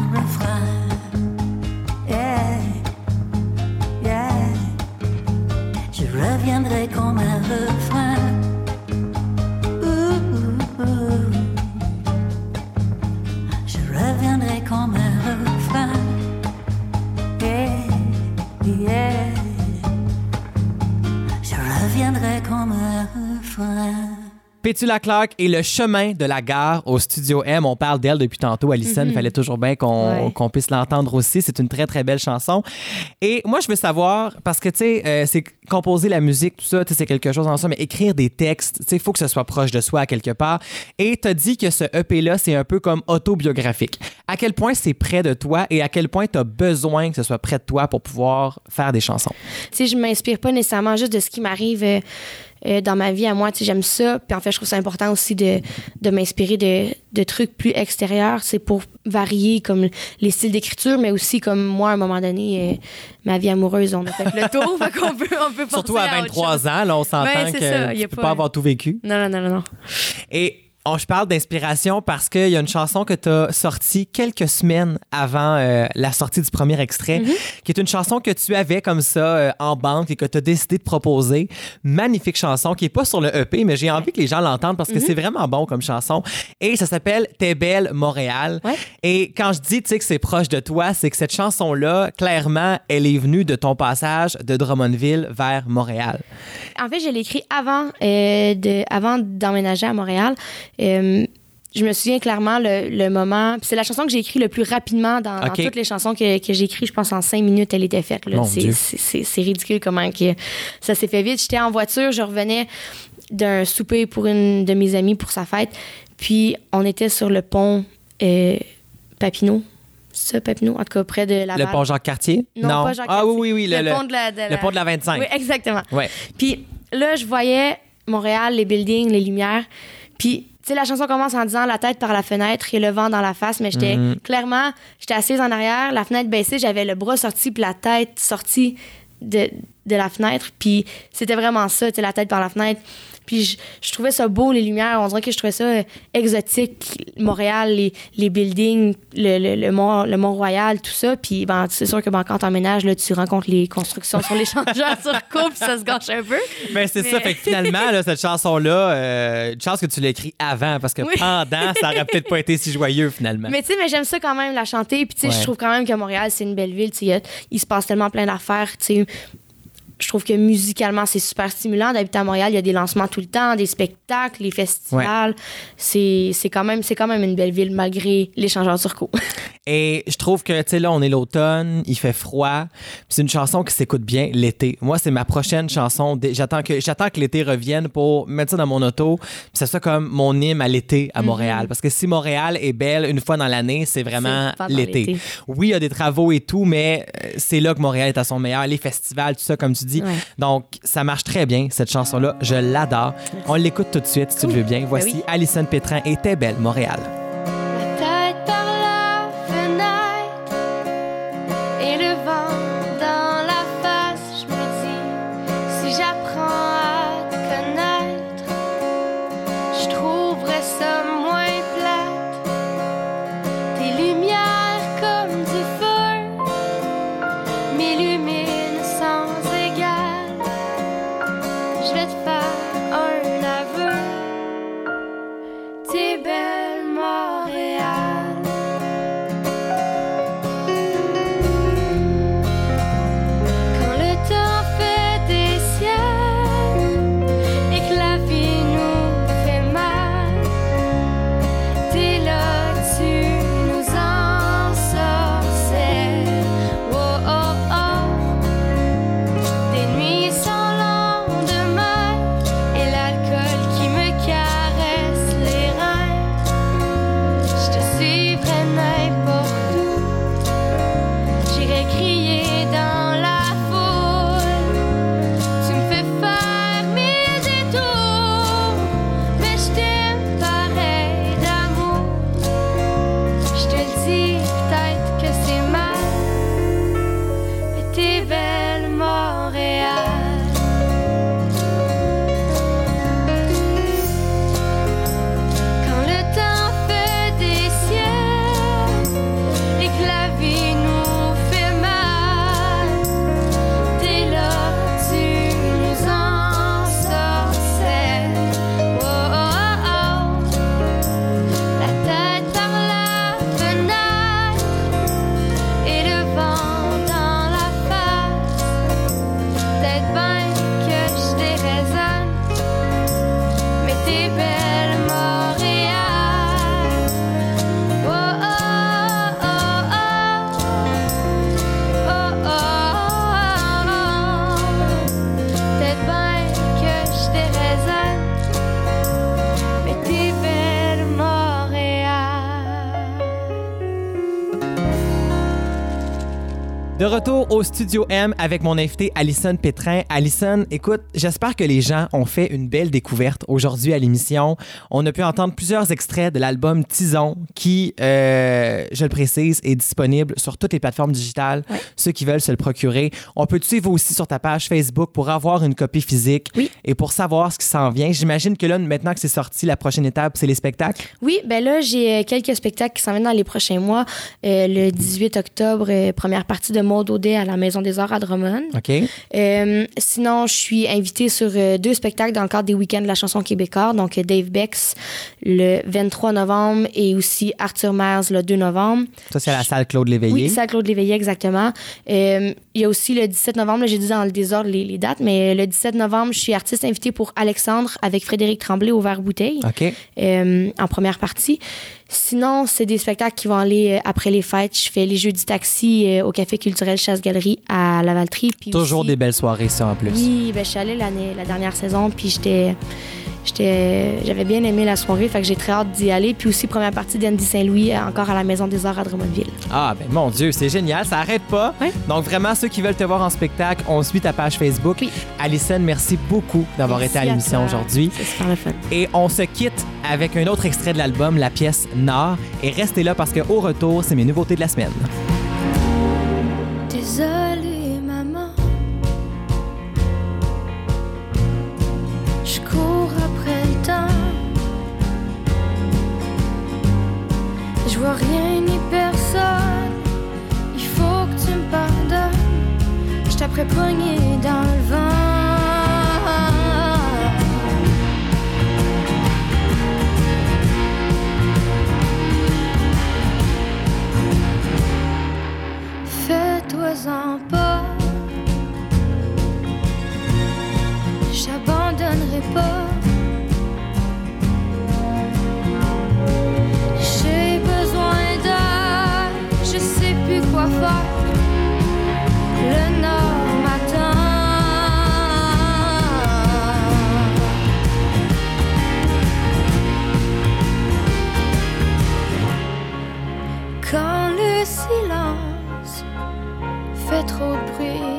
Pétula 24.79 25.01
Clark 25.01 25.33
et 25.38 25.49
le 25.49 25.61
chemin 25.62 26.12
de 26.12 26.25
la 26.25 26.41
gare 26.41 26.85
au 26.87 27.01
studio 27.01 27.43
M. 27.45 27.67
On 27.67 27.75
parle 27.75 27.99
d'elle 27.99 28.17
depuis 28.19 28.38
tantôt, 28.38 28.71
Alison. 28.71 29.03
Il 29.07 29.12
fallait 29.12 29.33
toujours 29.33 29.59
bien 29.59 29.75
qu'on 29.75 30.29
Ouais. 30.29 30.49
puisse 30.53 30.71
l'entendre 30.71 31.14
aussi. 31.14 31.43
C'est 31.43 31.59
une 31.59 31.67
très, 31.67 31.85
très 31.88 32.05
belle 32.05 32.21
chanson. 32.21 32.62
Et 33.21 33.43
moi, 33.45 33.59
je 33.59 33.67
veux 33.67 33.75
savoir, 33.75 34.37
parce 34.45 34.61
que, 34.61 34.69
tu 34.69 34.79
sais, 34.79 35.03
euh, 35.05 35.27
c'est 35.27 35.43
composer 35.69 36.09
la 36.09 36.21
musique, 36.21 36.59
tout 36.59 36.64
ça, 36.64 36.85
c'est 36.88 37.07
quelque 37.07 37.33
chose 37.33 37.49
en 37.49 37.57
soi, 37.57 37.71
mais 37.71 37.77
écrire 37.81 38.14
des 38.14 38.31
textes, 38.31 38.77
tu 38.79 38.85
sais, 38.88 38.97
il 38.97 38.99
faut 39.01 39.12
que 39.12 39.19
ce 39.19 39.27
soit 39.27 39.45
proche 39.45 39.73
de 39.73 39.81
soi 39.81 40.03
à 40.03 40.07
quelque 40.07 40.31
part. 40.31 40.61
Et 40.97 41.17
tu 41.21 41.27
as 41.27 41.35
dit 41.35 41.57
que 41.57 41.71
ce 41.71 41.83
EP-là, 41.93 42.38
c'est 42.38 42.55
un 42.55 42.64
peu 42.64 42.79
comme 42.79 43.03
autobiographique. 43.09 43.99
À 44.29 44.37
quel 44.37 44.53
point 44.53 44.75
c'est 44.75 44.95
près 44.95 45.25
de 45.25 45.35
toi 45.35 45.67
et 45.71 45.83
à 45.83 45.88
quel 45.88 46.09
point 46.09 46.27
tu 46.29 46.38
as 46.38 46.45
besoin 46.45 47.11
que 47.11 47.17
ce 47.17 47.25
soit 47.25 47.41
près 47.41 47.59
de 47.59 47.64
toi 47.64 47.88
pour 47.88 48.01
pouvoir 48.01 48.61
faire 48.71 48.93
des 48.93 49.01
chansons? 49.01 49.33
Tu 49.73 49.79
sais, 49.79 49.87
je 49.88 49.97
m'inspire 49.97 50.38
pas 50.38 50.53
nécessairement 50.53 50.95
juste 50.97 51.12
de 51.12 51.19
ce 51.19 51.29
qui 51.31 51.41
m'arrive 51.41 51.83
euh, 51.83 51.99
euh, 52.66 52.81
dans 52.81 52.97
ma 52.97 53.12
vie 53.12 53.27
à 53.27 53.35
moi. 53.35 53.53
Tu 53.53 53.59
sais, 53.59 53.64
j'aime 53.64 53.83
ça. 53.83 54.18
Puis 54.18 54.37
en 54.37 54.40
fait, 54.40 54.51
je 54.53 54.57
trouve 54.59 54.68
ça 54.68 54.77
important 54.77 55.11
aussi 55.12 55.35
de, 55.35 55.61
de 56.01 56.11
m'inspirer 56.11 56.57
de, 56.57 56.87
de 57.12 57.23
trucs 57.25 57.57
plus 57.57 57.71
extérieurs. 57.75 58.42
C'est 58.42 58.59
pour 58.59 58.83
varier 59.07 59.61
comme 59.61 59.88
les 60.21 60.31
styles 60.31 60.53
d'écriture, 60.53 60.99
mais 60.99 61.11
aussi 61.11 61.40
comme 61.40 61.64
moi, 61.64 61.90
à 61.90 61.94
un 61.94 61.97
moment 61.97 62.21
donné, 62.21 62.73
euh, 62.73 62.77
ma 63.25 63.38
vie 63.38 63.49
amoureuse, 63.51 63.94
on 63.94 64.05
a 64.07 64.12
fait 64.12 64.25
le 64.25 64.49
tour. 64.49 64.77
fait 64.83 64.99
qu'on 64.99 65.14
peut, 65.14 65.27
on 65.49 65.53
peut 65.53 65.66
Surtout 65.68 65.97
à 65.97 66.05
autre 66.05 66.14
23 66.23 66.53
chose. 66.53 66.66
ans, 66.66 66.85
là, 66.85 66.97
on 66.97 67.05
s'entend 67.05 67.53
que 67.53 67.59
ça, 67.61 67.94
tu 67.94 68.09
peux 68.09 68.16
pas- 68.16 68.23
pas 68.23 68.31
avoir 68.31 68.51
tout 68.51 68.62
vécu. 68.62 68.99
Non, 69.05 69.16
non, 69.18 69.29
non, 69.29 69.49
non, 69.49 69.55
non. 69.57 69.64
Et 70.31 70.57
on, 70.92 70.98
je 70.98 71.07
parle 71.07 71.27
d'inspiration 71.29 72.03
parce 72.03 72.29
qu'il 72.29 72.48
y 72.48 72.57
a 72.57 72.61
une 72.61 72.68
chanson 72.68 73.05
que 73.05 73.14
tu 73.14 73.29
as 73.29 73.53
sortie 73.53 74.07
quelques 74.07 74.48
semaines 74.48 74.98
avant 75.12 75.57
euh, 75.57 75.87
la 75.94 76.12
sortie 76.12 76.40
du 76.40 76.51
premier 76.51 76.81
extrait, 76.81 77.22
qui 77.64 77.72
est 77.72 77.79
une 77.79 77.87
chanson 77.87 78.20
que 78.20 78.31
tu 78.31 78.55
avais 78.55 78.83
comme 78.83 79.01
ça 79.01 79.20
euh, 79.20 79.53
en 79.59 79.77
banque 79.77 80.11
et 80.11 80.16
que 80.16 80.24
tu 80.24 80.38
as 80.38 80.40
décidé 80.40 80.79
de 80.79 80.83
proposer. 80.83 81.48
Magnifique 81.83 82.37
chanson 82.37 82.74
qui 82.74 82.87
est 82.87 82.90
pas 82.90 83.05
sur 83.05 83.20
le 83.20 83.35
EP, 83.35 83.64
mais 83.64 83.77
j'ai 83.77 83.90
envie 83.90 84.12
que 84.12 84.20
les 84.20 84.27
gens 84.27 84.40
l'entendent 84.40 84.77
parce 84.77 84.90
que 84.90 85.01
c'est 85.01 85.14
vraiment 85.14 85.46
bon 85.48 85.66
comme 85.66 85.83
chanson. 85.83 86.22
Et 86.61 86.77
ça 86.77 86.87
s'appelle 86.87 87.27
T'es 87.38 87.55
belle 87.55 87.90
Montréal. 87.92 88.61
Ouais. 88.64 88.77
Et 89.03 89.33
quand 89.37 89.53
je 89.53 89.61
dis 89.61 89.83
que 89.83 90.05
c'est 90.05 90.18
proche 90.18 90.48
de 90.48 90.61
toi, 90.61 90.94
c'est 90.94 91.11
que 91.11 91.16
cette 91.16 91.33
chanson-là, 91.35 92.11
clairement, 92.16 92.79
elle 92.88 93.07
est 93.07 93.18
venue 93.18 93.44
de 93.44 93.55
ton 93.55 93.74
passage 93.74 94.37
de 94.42 94.57
Drummondville 94.57 95.29
vers 95.31 95.68
Montréal. 95.68 96.20
En 96.81 96.88
fait, 96.88 97.01
je 97.01 97.11
l'ai 97.11 97.20
écrit 97.20 97.42
avant, 97.51 97.88
euh, 98.03 98.55
de, 98.55 98.85
avant 98.90 99.18
d'emménager 99.18 99.87
à 99.87 99.92
Montréal. 99.92 100.35
Euh, 100.81 101.27
je 101.75 101.85
me 101.85 101.93
souviens 101.93 102.19
clairement 102.19 102.59
le, 102.59 102.88
le 102.88 103.11
moment. 103.11 103.57
C'est 103.62 103.77
la 103.77 103.83
chanson 103.83 104.05
que 104.05 104.11
j'ai 104.11 104.19
écrite 104.19 104.43
le 104.43 104.49
plus 104.49 104.62
rapidement 104.62 105.21
dans, 105.21 105.41
toutes 105.55 105.77
les 105.77 105.85
chansons 105.85 106.14
que, 106.14 106.38
que 106.38 106.53
j'ai 106.53 106.64
écrites. 106.64 106.88
Je 106.88 106.93
pense 106.93 107.12
en 107.12 107.21
cinq 107.21 107.43
minutes, 107.43 107.75
elle 107.75 107.85
était 107.85 108.03
faite. 108.03 108.23
C'est- 108.45 109.43
ridicule 109.43 109.79
comment 109.81 110.11
que 110.11 110.35
ça 110.81 110.95
s'est 110.95 111.07
fait 111.07 111.23
vite. 111.23 111.41
J'étais 111.41 111.61
en 111.61 111.71
voiture, 111.71 112.11
je 112.11 112.23
revenais 112.23 112.67
d'un 113.31 113.64
souper 113.64 114.07
pour 114.07 114.27
une 114.27 114.64
de 114.64 114.75
mes 114.75 114.95
amies 114.95 115.14
pour 115.14 115.31
sa 115.31 115.45
fête. 115.45 115.69
Puis 116.17 116.57
on 116.73 116.85
était 116.85 117.09
sur 117.11 117.29
le 117.29 117.43
pont 117.43 117.85
euh, 118.23 118.57
Papineau. 119.19 119.62
Ça, 120.12 120.41
Papineau? 120.41 120.75
En 120.75 120.79
tout 120.79 120.93
cas, 120.95 121.05
près 121.05 121.27
de 121.27 121.45
la 121.45 121.57
Le 121.57 121.67
pont 121.67 121.85
Jacques-Cartier? 121.85 122.47
Non, 122.57 122.85
pas 122.85 122.93
Ah 123.07 123.27
oui, 123.27 123.35
oui, 123.38 123.53
oui. 123.53 123.67
Le, 123.69 123.83
Le, 123.83 123.93
pont 123.93 124.05
de 124.05 124.12
la, 124.12 124.33
de 124.33 124.41
le 124.51 124.57
pont 124.59 124.71
de 124.71 124.75
la 124.75 124.85
25. 124.85 125.21
Oui, 125.21 125.27
exactement. 125.33 125.83
Ouais. 125.93 126.11
Puis 126.37 126.64
là, 126.93 127.14
je 127.14 127.25
voyais 127.25 127.79
Montréal, 128.09 128.55
les 128.57 128.64
buildings, 128.64 129.11
les 129.12 129.21
lumières. 129.21 129.64
Puis, 130.19 130.47
sais, 130.69 130.75
la 130.75 130.85
chanson 130.85 131.07
commence 131.07 131.35
en 131.35 131.45
disant 131.45 131.67
la 131.67 131.79
tête 131.79 131.99
par 131.99 132.13
la 132.13 132.23
fenêtre 132.23 132.73
et 132.75 132.79
le 132.81 132.89
vent 132.91 133.11
dans 133.11 133.21
la 133.21 133.35
face, 133.35 133.61
mais 133.61 133.71
j'étais 133.71 133.97
Mhm. 133.97 134.17
clairement, 134.21 134.71
j'étais 135.01 135.15
assise 135.15 135.41
en 135.41 135.51
arrière, 135.51 135.93
la 135.93 136.05
fenêtre 136.05 136.31
baissée, 136.31 136.59
j'avais 136.59 136.85
le 136.85 136.95
bras 136.95 137.17
sorti 137.17 137.51
puis 137.51 137.63
la 137.63 137.75
tête 137.75 138.19
sortie 138.19 138.77
de, 139.21 139.51
de 139.88 139.96
la 139.96 140.09
fenêtre. 140.09 140.46
Puis 140.59 140.85
c'était 141.12 141.35
vraiment 141.35 141.68
ça, 141.68 141.87
la 141.96 142.12
tête 142.12 142.29
par 142.29 142.40
la 142.40 142.48
fenêtre. 142.48 142.81
Puis 143.27 143.44
je, 143.44 143.57
je 143.83 143.92
trouvais 143.92 144.11
ça 144.11 144.27
beau, 144.27 144.53
les 144.53 144.62
lumières. 144.62 145.01
On 145.03 145.09
dirait 145.09 145.20
que 145.20 145.31
je 145.31 145.37
trouvais 145.37 145.53
ça 145.53 145.64
euh, 145.64 145.83
exotique. 146.14 147.12
Montréal, 147.18 147.74
les, 147.74 147.92
les 148.16 148.31
buildings, 148.31 148.94
le, 149.14 149.38
le, 149.38 149.55
le 149.61 149.70
Mont, 149.70 150.05
le 150.05 150.16
Mont-Royal, 150.16 150.81
tout 150.81 150.90
ça. 150.92 151.14
Puis 151.16 151.44
ben, 151.44 151.66
c'est 151.68 151.85
sûr 151.85 152.03
que 152.03 152.09
ben, 152.09 152.24
quand 152.24 152.38
t'emménages, 152.38 152.85
là, 152.87 152.94
tu 152.94 153.12
rencontres 153.12 153.51
les 153.51 153.68
constructions 153.68 154.22
sur 154.22 154.35
l'échangeur 154.35 154.96
sur 155.03 155.12
coupe, 155.31 155.55
ça 155.55 155.77
se 155.77 155.85
gâche 155.85 156.09
un 156.09 156.22
peu. 156.22 156.38
Mais 156.72 156.87
c'est 156.87 157.03
Mais- 157.03 157.11
ça, 157.11 157.20
fait 157.20 157.35
que 157.35 157.40
finalement, 157.40 157.90
là, 157.90 158.03
cette 158.03 158.20
chanson-là, 158.20 158.90
euh, 158.92 159.53
une 159.53 159.61
chance 159.61 159.81
que 159.81 159.87
tu 159.87 160.01
l'as 160.01 160.09
écrit 160.09 160.35
avant, 160.38 160.79
parce 160.81 160.94
que 160.94 161.03
Oui. 161.03 161.12
pendant, 161.18 161.72
ça 161.81 161.88
aurait 161.90 162.07
peut-être 162.07 162.29
pas 162.31 162.38
été 162.38 162.57
si 162.57 162.72
joyeux 162.72 163.11
finalement. 163.11 163.48
Mais 163.51 163.61
tu 163.61 163.68
sais, 163.68 163.74
mais 163.79 163.88
j'aime 163.88 164.05
ça 164.05 164.18
quand 164.20 164.35
même, 164.35 164.55
la 164.55 164.64
chanter. 164.64 165.05
Puis 165.05 165.14
tu 165.14 165.20
sais, 165.20 165.27
Ouais. 165.29 165.35
je 165.35 165.42
trouve 165.42 165.57
quand 165.59 165.70
même 165.70 165.87
que 165.87 165.92
Montréal, 165.92 166.31
c'est 166.31 166.44
une 166.44 166.55
belle 166.55 166.72
ville. 166.72 166.92
Il 167.03 167.20
il 167.51 167.61
se 167.61 167.66
passe 167.66 167.85
tellement 167.87 168.09
plein 168.09 168.24
d'affaires. 168.24 168.70
Tu 168.79 168.87
sais, 168.94 169.07
je 170.01 170.09
trouve 170.09 170.25
que 170.25 170.33
musicalement, 170.33 171.07
c'est 171.07 171.19
super 171.19 171.51
stimulant 171.51 171.93
d'habiter 171.93 172.19
à 172.19 172.25
Montréal. 172.25 172.53
Il 172.53 172.55
y 172.55 172.59
a 172.59 172.63
des 172.63 172.73
lancements 172.73 173.09
tout 173.09 173.21
le 173.21 173.27
temps, 173.27 173.57
des 173.57 173.67
spectacles, 173.67 174.43
les 174.43 174.51
festivals. 174.51 175.35
C'est 175.77 176.31
c'est 176.33 176.51
quand, 176.51 176.65
même- 176.65 176.83
c'est 176.83 176.95
quand 176.95 177.07
même 177.07 177.23
une 177.23 177.35
belle 177.35 177.51
ville 177.53 177.73
malgré 177.73 178.31
l'échangeur 178.37 178.79
turco. 178.79 179.11
Et 179.71 180.03
je 180.07 180.17
trouve 180.17 180.43
que, 180.43 180.63
tu 180.63 180.71
sais, 180.71 180.79
là, 180.79 180.91
on 180.91 181.03
est 181.03 181.11
l'automne, 181.11 181.83
il 181.85 181.95
fait 181.99 182.15
froid. 182.15 182.65
C'est 183.11 183.21
une 183.21 183.29
chanson 183.29 183.63
qui 183.65 183.75
s'écoute 183.75 184.01
bien 184.01 184.31
l'été. 184.33 184.79
Moi, 184.81 184.97
c'est 184.99 185.11
ma 185.11 185.27
prochaine 185.27 185.69
chanson. 185.69 186.19
J'attends 186.33 186.63
que, 186.63 186.81
j'attends 186.81 187.11
que 187.11 187.21
l'été 187.21 187.43
revienne 187.43 187.89
pour 187.89 188.27
mettre 188.27 188.53
ça 188.53 188.57
dans 188.57 188.67
mon 188.67 188.81
auto. 188.81 189.19
Puis 189.19 189.29
c'est 189.53 189.67
ça 189.67 189.79
comme 189.79 190.09
mon 190.09 190.33
hymne 190.41 190.63
à 190.63 190.69
l'été 190.69 191.11
à 191.13 191.21
Montréal. 191.21 191.69
Parce 191.69 191.83
que 191.83 191.91
si 191.91 192.07
Montréal 192.07 192.57
est 192.63 192.73
belle 192.73 193.05
une 193.11 193.21
fois 193.21 193.37
dans 193.37 193.47
l'année, 193.47 193.85
c'est 193.85 194.03
vraiment 194.03 194.53
C'est 194.59 194.73
l'été. 194.73 195.05
l'été. 195.05 195.19
Oui, 195.49 195.69
il 195.69 195.71
y 195.73 195.75
a 195.75 195.81
des 195.81 195.91
travaux 195.91 196.33
et 196.33 196.41
tout, 196.41 196.65
mais 196.65 197.05
euh, 197.23 197.29
c'est 197.37 197.61
là 197.61 197.75
que 197.75 197.81
Montréal 197.81 198.09
est 198.09 198.17
à 198.19 198.25
son 198.25 198.39
meilleur. 198.39 198.67
Les 198.67 198.79
festivals, 198.79 199.37
tout 199.37 199.43
ça, 199.45 199.59
comme 199.59 199.75
tu 199.75 199.85
dis. 199.88 200.03
Ouais. 200.03 200.14
Donc, 200.38 200.64
ça 200.85 201.05
marche 201.05 201.24
très 201.24 201.46
bien, 201.46 201.68
cette 201.70 201.90
chanson-là. 201.90 202.37
Je 202.40 202.55
l'adore. 202.55 203.14
On 203.46 203.55
l'écoute 203.55 203.88
tout 203.92 204.01
de 204.01 204.07
suite, 204.07 204.33
si 204.33 204.38
tu 204.38 204.46
le 204.46 204.53
veux 204.53 204.62
bien. 204.62 204.85
Voici 204.87 205.16
oui. 205.16 205.22
Alison 205.27 205.64
Pétrin 205.64 206.01
et 206.05 206.16
T'es 206.16 206.37
belle, 206.37 206.57
Montréal. 206.59 207.01
T'es 235.90 236.18
De 346.99 347.05
retour 347.05 347.46
au 347.53 347.62
Studio 347.62 348.07
M 348.09 348.34
avec 348.38 348.64
mon 348.64 348.76
invité 348.76 349.12
Alison 349.14 349.55
Pétrin. 349.55 350.03
Alison, 350.09 350.66
écoute, 350.72 351.03
j'espère 351.14 351.55
que 351.55 351.62
les 351.62 351.80
gens 351.80 352.09
ont 352.12 352.24
fait 352.24 352.46
une 352.46 352.68
belle 352.68 352.90
découverte 352.90 353.44
aujourd'hui 353.46 353.94
à 353.94 354.01
l'émission. 354.01 354.57
On 354.90 355.07
a 355.07 355.12
pu 355.12 355.22
entendre 355.22 355.55
plusieurs 355.55 355.92
extraits 355.92 356.34
de 356.34 356.40
l'album 356.40 356.84
Tison 356.84 357.36
qui, 357.55 357.94
euh, 358.01 358.84
je 358.90 359.05
le 359.05 359.09
précise, 359.11 359.61
est 359.62 359.76
disponible 359.76 360.34
sur 360.38 360.59
toutes 360.59 360.72
les 360.72 360.80
plateformes 360.80 361.12
digitales. 361.12 361.62
Ceux 361.94 362.11
qui 362.11 362.24
veulent 362.24 362.40
se 362.40 362.51
le 362.51 362.57
procurer. 362.57 363.12
On 363.36 363.46
peut 363.46 363.61
te 363.61 363.66
suivre 363.66 363.92
aussi 363.92 364.12
sur 364.12 364.26
ta 364.26 364.40
page 364.40 364.66
Facebook 364.66 365.12
pour 365.12 365.30
avoir 365.30 365.62
une 365.62 365.76
copie 365.76 366.03
physique 366.03 366.49
Oui. 366.57 366.68
et 366.84 366.96
pour 366.96 367.12
savoir 367.12 367.53
ce 367.53 367.59
qui 367.59 367.66
s'en 367.66 367.90
vient. 367.90 368.11
J'imagine 368.11 368.57
que 368.57 368.66
là, 368.66 368.76
maintenant 368.76 369.14
que 369.14 369.20
c'est 369.20 369.28
sorti, 369.28 369.66
la 369.66 369.76
prochaine 369.76 370.05
étape, 370.05 370.36
c'est 370.36 370.49
les 370.49 370.57
spectacles. 370.57 371.07
Oui, 371.22 371.38
ben 371.46 371.62
là, 371.62 371.80
j'ai 371.80 372.16
euh, 372.16 372.22
quelques 372.26 372.57
spectacles 372.57 372.94
qui 372.96 373.03
s'en 373.05 373.12
viennent 373.12 373.22
dans 373.22 373.30
les 373.30 373.44
prochains 373.44 373.78
mois. 373.78 374.05
Euh, 374.44 374.66
le 374.66 374.90
18 374.90 375.36
octobre, 375.36 375.86
euh, 375.90 376.12
première 376.12 376.44
partie 376.44 376.72
de 376.72 376.88
Maud 376.89 377.11
Audet 377.11 377.36
à 377.36 377.45
la 377.45 377.57
Maison 377.57 377.82
des 377.82 377.99
Arts 377.99 378.12
à 378.12 378.18
Drummond. 378.18 378.64
OK? 378.74 378.91
Euh, 379.34 379.86
sinon, 379.99 380.47
je 380.47 380.55
suis 380.55 380.89
invitée 380.89 381.28
sur 381.28 381.51
euh, 381.55 381.78
deux 381.78 381.95
spectacles 381.95 382.32
dans 382.32 382.43
le 382.43 382.49
cadre 382.49 382.64
des 382.64 382.74
week-ends 382.74 383.03
de 383.03 383.07
la 383.07 383.14
chanson 383.14 383.43
québécoise. 383.43 383.95
Donc, 383.95 384.16
euh, 384.16 384.22
Dave 384.22 384.51
Bex 384.51 384.95
le 385.45 385.80
23 385.86 386.32
novembre 386.32 386.89
et 386.95 387.14
aussi 387.14 387.53
Arthur 387.59 387.93
Myers 387.93 388.30
le 388.30 388.43
2 388.43 388.57
novembre. 388.57 389.05
Ça, 389.30 389.39
c'est 389.39 389.51
à 389.51 389.59
la 389.59 389.64
salle 389.64 389.86
Claude 389.86 390.09
Léveillé. 390.09 390.32
Oui, 390.32 390.59
à 390.59 390.66
Claude 390.66 390.86
Léveillé, 390.89 391.14
exactement. 391.14 391.72
Il 392.09 392.55
y 392.74 392.84
a 392.84 392.89
aussi 392.89 393.14
le 393.14 393.28
17 393.28 393.57
novembre, 393.57 393.86
j'ai 393.86 393.99
dit 393.99 394.09
dans 394.09 394.24
le 394.24 394.32
désordre 394.32 394.70
les, 394.70 394.84
les 394.84 394.99
dates, 394.99 395.20
mais 395.20 395.55
le 395.55 395.66
17 395.66 395.95
novembre, 395.95 396.32
je 396.32 396.39
suis 396.39 396.55
artiste 396.55 396.84
invitée 396.84 397.12
pour 397.12 397.32
Alexandre 397.36 397.99
avec 398.03 398.24
Frédéric 398.24 398.61
Tremblay 398.61 398.91
au 398.91 399.01
Vert 399.01 399.20
Bouteille 399.20 399.61
OK. 399.64 399.93
en 400.16 400.89
première 400.89 401.18
partie. 401.18 401.61
Sinon, 402.11 402.65
c'est 402.67 402.87
des 402.87 402.97
spectacles 402.97 403.35
qui 403.35 403.49
vont 403.49 403.57
aller 403.57 403.97
euh, 403.99 404.01
après 404.05 404.31
les 404.31 404.41
fêtes. 404.43 404.77
Je 404.79 404.91
fais 404.91 405.05
les 405.05 405.17
Jeudis 405.17 405.45
Taxi 405.45 406.07
euh, 406.07 406.25
au 406.25 406.33
Café 406.33 406.57
culturel 406.57 406.97
Chasse-Galerie 406.97 407.59
à 407.69 408.03
Lavaltrie. 408.03 408.51
Toujours 408.73 409.01
aussi- 409.01 409.09
des 409.09 409.17
belles 409.17 409.35
soirées, 409.35 409.69
ça, 409.69 409.87
en 409.89 409.95
plus. 409.95 410.11
Oui, 410.15 410.51
ben, 410.55 410.65
je 410.65 410.71
suis 410.71 410.79
allée 410.79 410.97
l'année, 410.97 411.35
la 411.37 411.45
dernière 411.45 411.77
saison, 411.77 412.11
puis 412.11 412.31
j'étais... 412.31 412.75
J'avais 413.57 414.44
bien 414.44 414.62
aimé 414.64 414.84
la 414.84 414.96
soirée, 414.96 415.28
fait 415.28 415.40
que 415.40 415.46
j'ai 415.46 415.57
très 415.57 415.72
hâte 415.72 415.92
d'y 415.92 416.11
aller. 416.11 416.34
Puis 416.34 416.49
aussi, 416.49 416.66
première 416.66 416.92
partie 416.92 417.18
d'Andy 417.18 417.44
Saint-Louis, 417.44 417.92
euh, 417.92 418.07
encore 418.07 418.30
à 418.30 418.34
la 418.34 418.44
Maison 418.44 418.66
des 418.66 418.86
Arts 418.86 418.99
à 418.99 419.05
Drummondville. 419.05 419.51
Ah, 419.70 419.94
ben 419.99 420.07
mon 420.11 420.30
Dieu, 420.30 420.53
c'est 420.53 420.68
génial, 420.68 421.05
ça 421.05 421.18
arrête 421.18 421.42
pas. 421.42 421.74
Donc, 422.09 422.24
vraiment, 422.24 422.55
ceux 422.55 422.68
qui 422.68 422.82
veulent 422.82 422.94
te 422.94 423.05
voir 423.05 423.22
en 423.22 423.30
spectacle, 423.30 423.84
on 423.88 424.03
suit 424.03 424.20
ta 424.20 424.32
page 424.32 424.59
Facebook. 424.59 424.99
Oui. 425.01 425.11
Alison, 425.38 425.78
merci 425.80 426.18
beaucoup 426.28 426.64
d'avoir 426.76 427.03
été 427.03 427.18
à 427.18 427.24
l'émission 427.24 427.64
aujourd'hui. 427.64 428.11
C'est 428.14 428.24
super 428.24 428.49
le 428.49 428.57
fun. 428.57 428.70
Et 428.92 429.09
on 429.12 429.28
se 429.28 429.42
quitte 429.42 429.86
avec 430.09 430.36
un 430.36 430.46
autre 430.46 430.66
extrait 430.66 430.92
de 430.92 430.99
l'album, 430.99 431.36
la 431.36 431.51
pièce 431.51 431.86
Nord. 431.94 432.36
Et 432.62 432.70
restez 432.70 433.03
là 433.03 433.14
parce 433.14 433.32
qu'au 433.32 433.61
retour, 433.61 434.05
c'est 434.05 434.14
mes 434.14 434.24
nouveautés 434.24 434.55
de 434.55 434.61
la 434.61 434.68
semaine. 434.68 434.92
Désolée, 436.90 438.01
maman. 438.05 438.51
Je 442.44 442.61
cours 442.61 442.97
Pogné 453.75 454.37
dans 454.43 454.62
le 454.62 454.83
vent. 454.91 455.08
Trop 497.39 497.55
de 497.55 498.18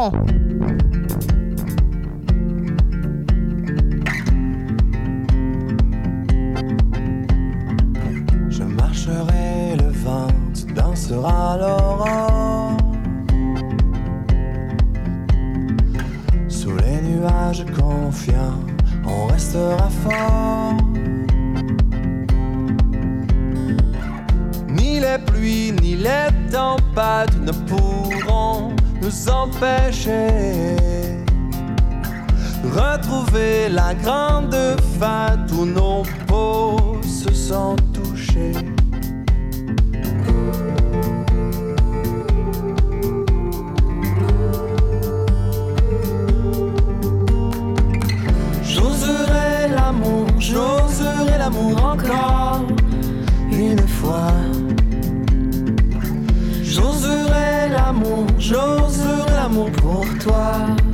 now. 0.00 0.39
empêcher 29.28 30.76
retrouver 32.64 33.68
la 33.68 33.94
grande 33.94 34.54
fête 34.98 35.50
où 35.52 35.64
nos 35.64 36.02
peaux 36.26 37.00
se 37.02 37.32
sont 37.32 37.76
touchées. 37.92 38.52
J'oserai 48.62 49.68
l'amour, 49.74 50.26
j'oserai 50.38 51.38
l'amour 51.38 51.84
encore 51.84 52.62
une 53.50 53.86
fois. 53.88 54.32
J'oserai 56.62 57.68
l'amour, 57.70 58.26
j'oserai 58.38 58.89
l'amour 59.40 59.70
pour 59.72 60.06
toi. 60.18 60.89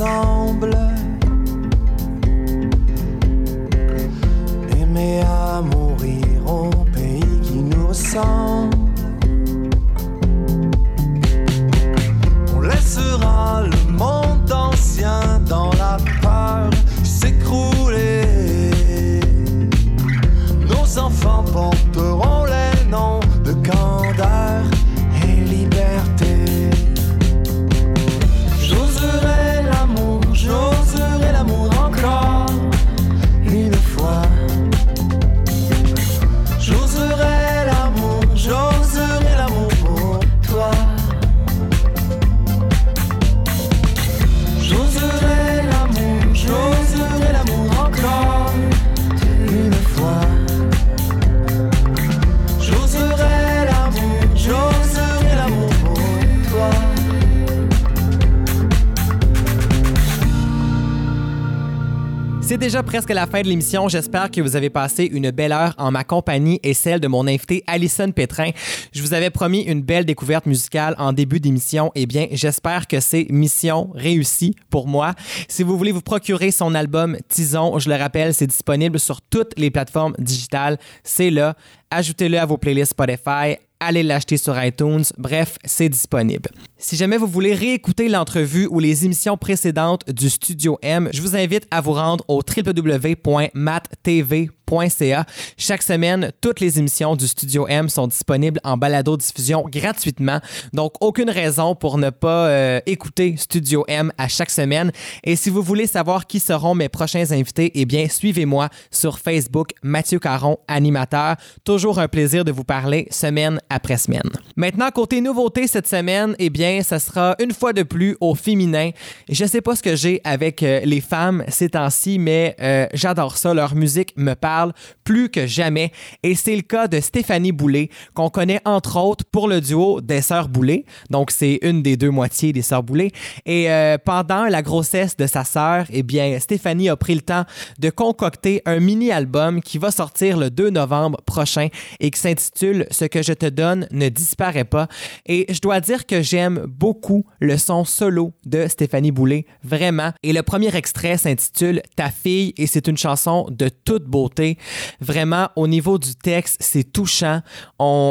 ensemble. 0.00 0.73
Déjà 62.64 62.82
presque 62.82 63.10
la 63.10 63.26
fin 63.26 63.42
de 63.42 63.48
l'émission. 63.48 63.88
J'espère 63.88 64.30
que 64.30 64.40
vous 64.40 64.56
avez 64.56 64.70
passé 64.70 65.04
une 65.04 65.30
belle 65.30 65.52
heure 65.52 65.74
en 65.76 65.90
ma 65.90 66.02
compagnie 66.02 66.60
et 66.62 66.72
celle 66.72 66.98
de 66.98 67.08
mon 67.08 67.26
invité 67.26 67.62
Alison 67.66 68.10
Pétrin. 68.10 68.52
Je 68.90 69.02
vous 69.02 69.12
avais 69.12 69.28
promis 69.28 69.60
une 69.64 69.82
belle 69.82 70.06
découverte 70.06 70.46
musicale 70.46 70.94
en 70.96 71.12
début 71.12 71.40
d'émission. 71.40 71.92
Eh 71.94 72.06
bien, 72.06 72.26
j'espère 72.32 72.86
que 72.86 73.00
c'est 73.00 73.26
mission 73.28 73.90
réussie 73.94 74.56
pour 74.70 74.88
moi. 74.88 75.12
Si 75.46 75.62
vous 75.62 75.76
voulez 75.76 75.92
vous 75.92 76.00
procurer 76.00 76.50
son 76.52 76.74
album 76.74 77.18
Tison, 77.28 77.78
je 77.78 77.90
le 77.90 77.96
rappelle, 77.96 78.32
c'est 78.32 78.46
disponible 78.46 78.98
sur 78.98 79.20
toutes 79.20 79.52
les 79.58 79.70
plateformes 79.70 80.14
digitales. 80.18 80.78
C'est 81.02 81.28
là. 81.28 81.56
Ajoutez-le 81.90 82.38
à 82.38 82.46
vos 82.46 82.56
playlists 82.56 82.92
Spotify, 82.92 83.58
allez 83.84 84.02
l'acheter 84.02 84.36
sur 84.36 84.62
iTunes. 84.62 85.04
Bref, 85.18 85.58
c'est 85.64 85.88
disponible. 85.88 86.50
Si 86.78 86.96
jamais 86.96 87.16
vous 87.16 87.26
voulez 87.26 87.54
réécouter 87.54 88.08
l'entrevue 88.08 88.66
ou 88.66 88.80
les 88.80 89.04
émissions 89.04 89.36
précédentes 89.36 90.08
du 90.10 90.28
Studio 90.28 90.78
M, 90.82 91.08
je 91.12 91.22
vous 91.22 91.36
invite 91.36 91.66
à 91.70 91.80
vous 91.80 91.92
rendre 91.92 92.24
au 92.28 92.42
Chaque 95.56 95.82
semaine, 95.82 96.32
toutes 96.40 96.60
les 96.60 96.78
émissions 96.78 97.14
du 97.14 97.28
Studio 97.28 97.66
M 97.68 97.88
sont 97.88 98.08
disponibles 98.08 98.60
en 98.64 98.76
balado-diffusion 98.76 99.64
gratuitement. 99.68 100.40
Donc, 100.72 100.94
aucune 101.00 101.30
raison 101.30 101.74
pour 101.76 101.96
ne 101.96 102.10
pas 102.10 102.48
euh, 102.48 102.80
écouter 102.86 103.36
Studio 103.36 103.84
M 103.86 104.12
à 104.18 104.26
chaque 104.26 104.50
semaine. 104.50 104.90
Et 105.22 105.36
si 105.36 105.48
vous 105.50 105.62
voulez 105.62 105.86
savoir 105.86 106.26
qui 106.26 106.40
seront 106.40 106.74
mes 106.74 106.88
prochains 106.88 107.30
invités, 107.30 107.70
eh 107.74 107.84
bien, 107.84 108.08
suivez-moi 108.08 108.68
sur 108.90 109.18
Facebook, 109.18 109.70
Mathieu 109.82 110.18
Caron, 110.18 110.58
animateur. 110.66 111.36
Toujours 111.62 112.00
un 112.00 112.08
plaisir 112.08 112.44
de 112.44 112.50
vous 112.50 112.64
parler 112.64 113.06
semaine 113.10 113.60
après 113.70 113.96
semaine. 113.96 114.30
Maintenant, 114.56 114.90
côté 114.90 115.20
nouveauté 115.20 115.68
cette 115.68 115.86
semaine, 115.86 116.34
eh 116.38 116.50
bien, 116.50 116.82
ça 116.82 116.98
sera 116.98 117.36
une 117.38 117.52
fois 117.52 117.72
de 117.72 117.84
plus 117.84 118.16
au 118.20 118.34
féminin. 118.34 118.90
Je 119.28 119.44
sais 119.44 119.60
pas 119.60 119.76
ce 119.76 119.82
que 119.82 119.94
j'ai 119.94 120.20
avec 120.24 120.62
euh, 120.62 120.80
les 120.84 121.00
femmes 121.00 121.44
ces 121.48 121.70
temps-ci, 121.70 122.18
mais 122.18 122.56
euh, 122.60 122.86
j'adore 122.92 123.36
ça. 123.36 123.54
Leur 123.54 123.74
musique 123.76 124.14
me 124.16 124.34
parle 124.34 124.53
plus 125.04 125.28
que 125.28 125.46
jamais. 125.46 125.92
Et 126.22 126.34
c'est 126.34 126.56
le 126.56 126.62
cas 126.62 126.88
de 126.88 127.00
Stéphanie 127.00 127.52
Boulay, 127.52 127.90
qu'on 128.14 128.30
connaît 128.30 128.60
entre 128.64 128.98
autres 128.98 129.24
pour 129.30 129.48
le 129.48 129.60
duo 129.60 130.00
des 130.00 130.22
Sœurs 130.22 130.48
Boulay. 130.48 130.84
Donc, 131.10 131.30
c'est 131.30 131.58
une 131.62 131.82
des 131.82 131.96
deux 131.96 132.10
moitiés 132.10 132.52
des 132.52 132.62
Sœurs 132.62 132.82
Boulay. 132.82 133.10
Et 133.44 133.70
euh, 133.70 133.98
pendant 133.98 134.44
la 134.44 134.62
grossesse 134.62 135.16
de 135.16 135.26
sa 135.26 135.44
sœur, 135.44 135.86
eh 135.90 136.02
bien, 136.02 136.38
Stéphanie 136.38 136.88
a 136.88 136.96
pris 136.96 137.14
le 137.14 137.20
temps 137.20 137.44
de 137.78 137.90
concocter 137.90 138.62
un 138.66 138.80
mini-album 138.80 139.60
qui 139.60 139.78
va 139.78 139.90
sortir 139.90 140.36
le 140.36 140.50
2 140.50 140.70
novembre 140.70 141.20
prochain 141.26 141.68
et 142.00 142.10
qui 142.10 142.20
s'intitule 142.20 142.86
Ce 142.90 143.04
que 143.04 143.22
je 143.22 143.32
te 143.32 143.46
donne 143.46 143.86
ne 143.90 144.08
disparaît 144.08 144.64
pas. 144.64 144.88
Et 145.26 145.46
je 145.48 145.60
dois 145.60 145.80
dire 145.80 146.06
que 146.06 146.22
j'aime 146.22 146.64
beaucoup 146.66 147.24
le 147.40 147.56
son 147.58 147.84
solo 147.84 148.32
de 148.44 148.66
Stéphanie 148.68 149.12
Boulay, 149.12 149.46
vraiment. 149.62 150.12
Et 150.22 150.32
le 150.32 150.42
premier 150.42 150.74
extrait 150.74 151.18
s'intitule 151.18 151.82
Ta 151.96 152.10
fille 152.10 152.54
et 152.56 152.66
c'est 152.66 152.88
une 152.88 152.96
chanson 152.96 153.46
de 153.50 153.68
toute 153.68 154.04
beauté. 154.04 154.43
Vraiment, 155.00 155.48
au 155.56 155.66
niveau 155.66 155.98
du 155.98 156.14
texte, 156.14 156.56
c'est 156.60 156.84
touchant. 156.84 157.40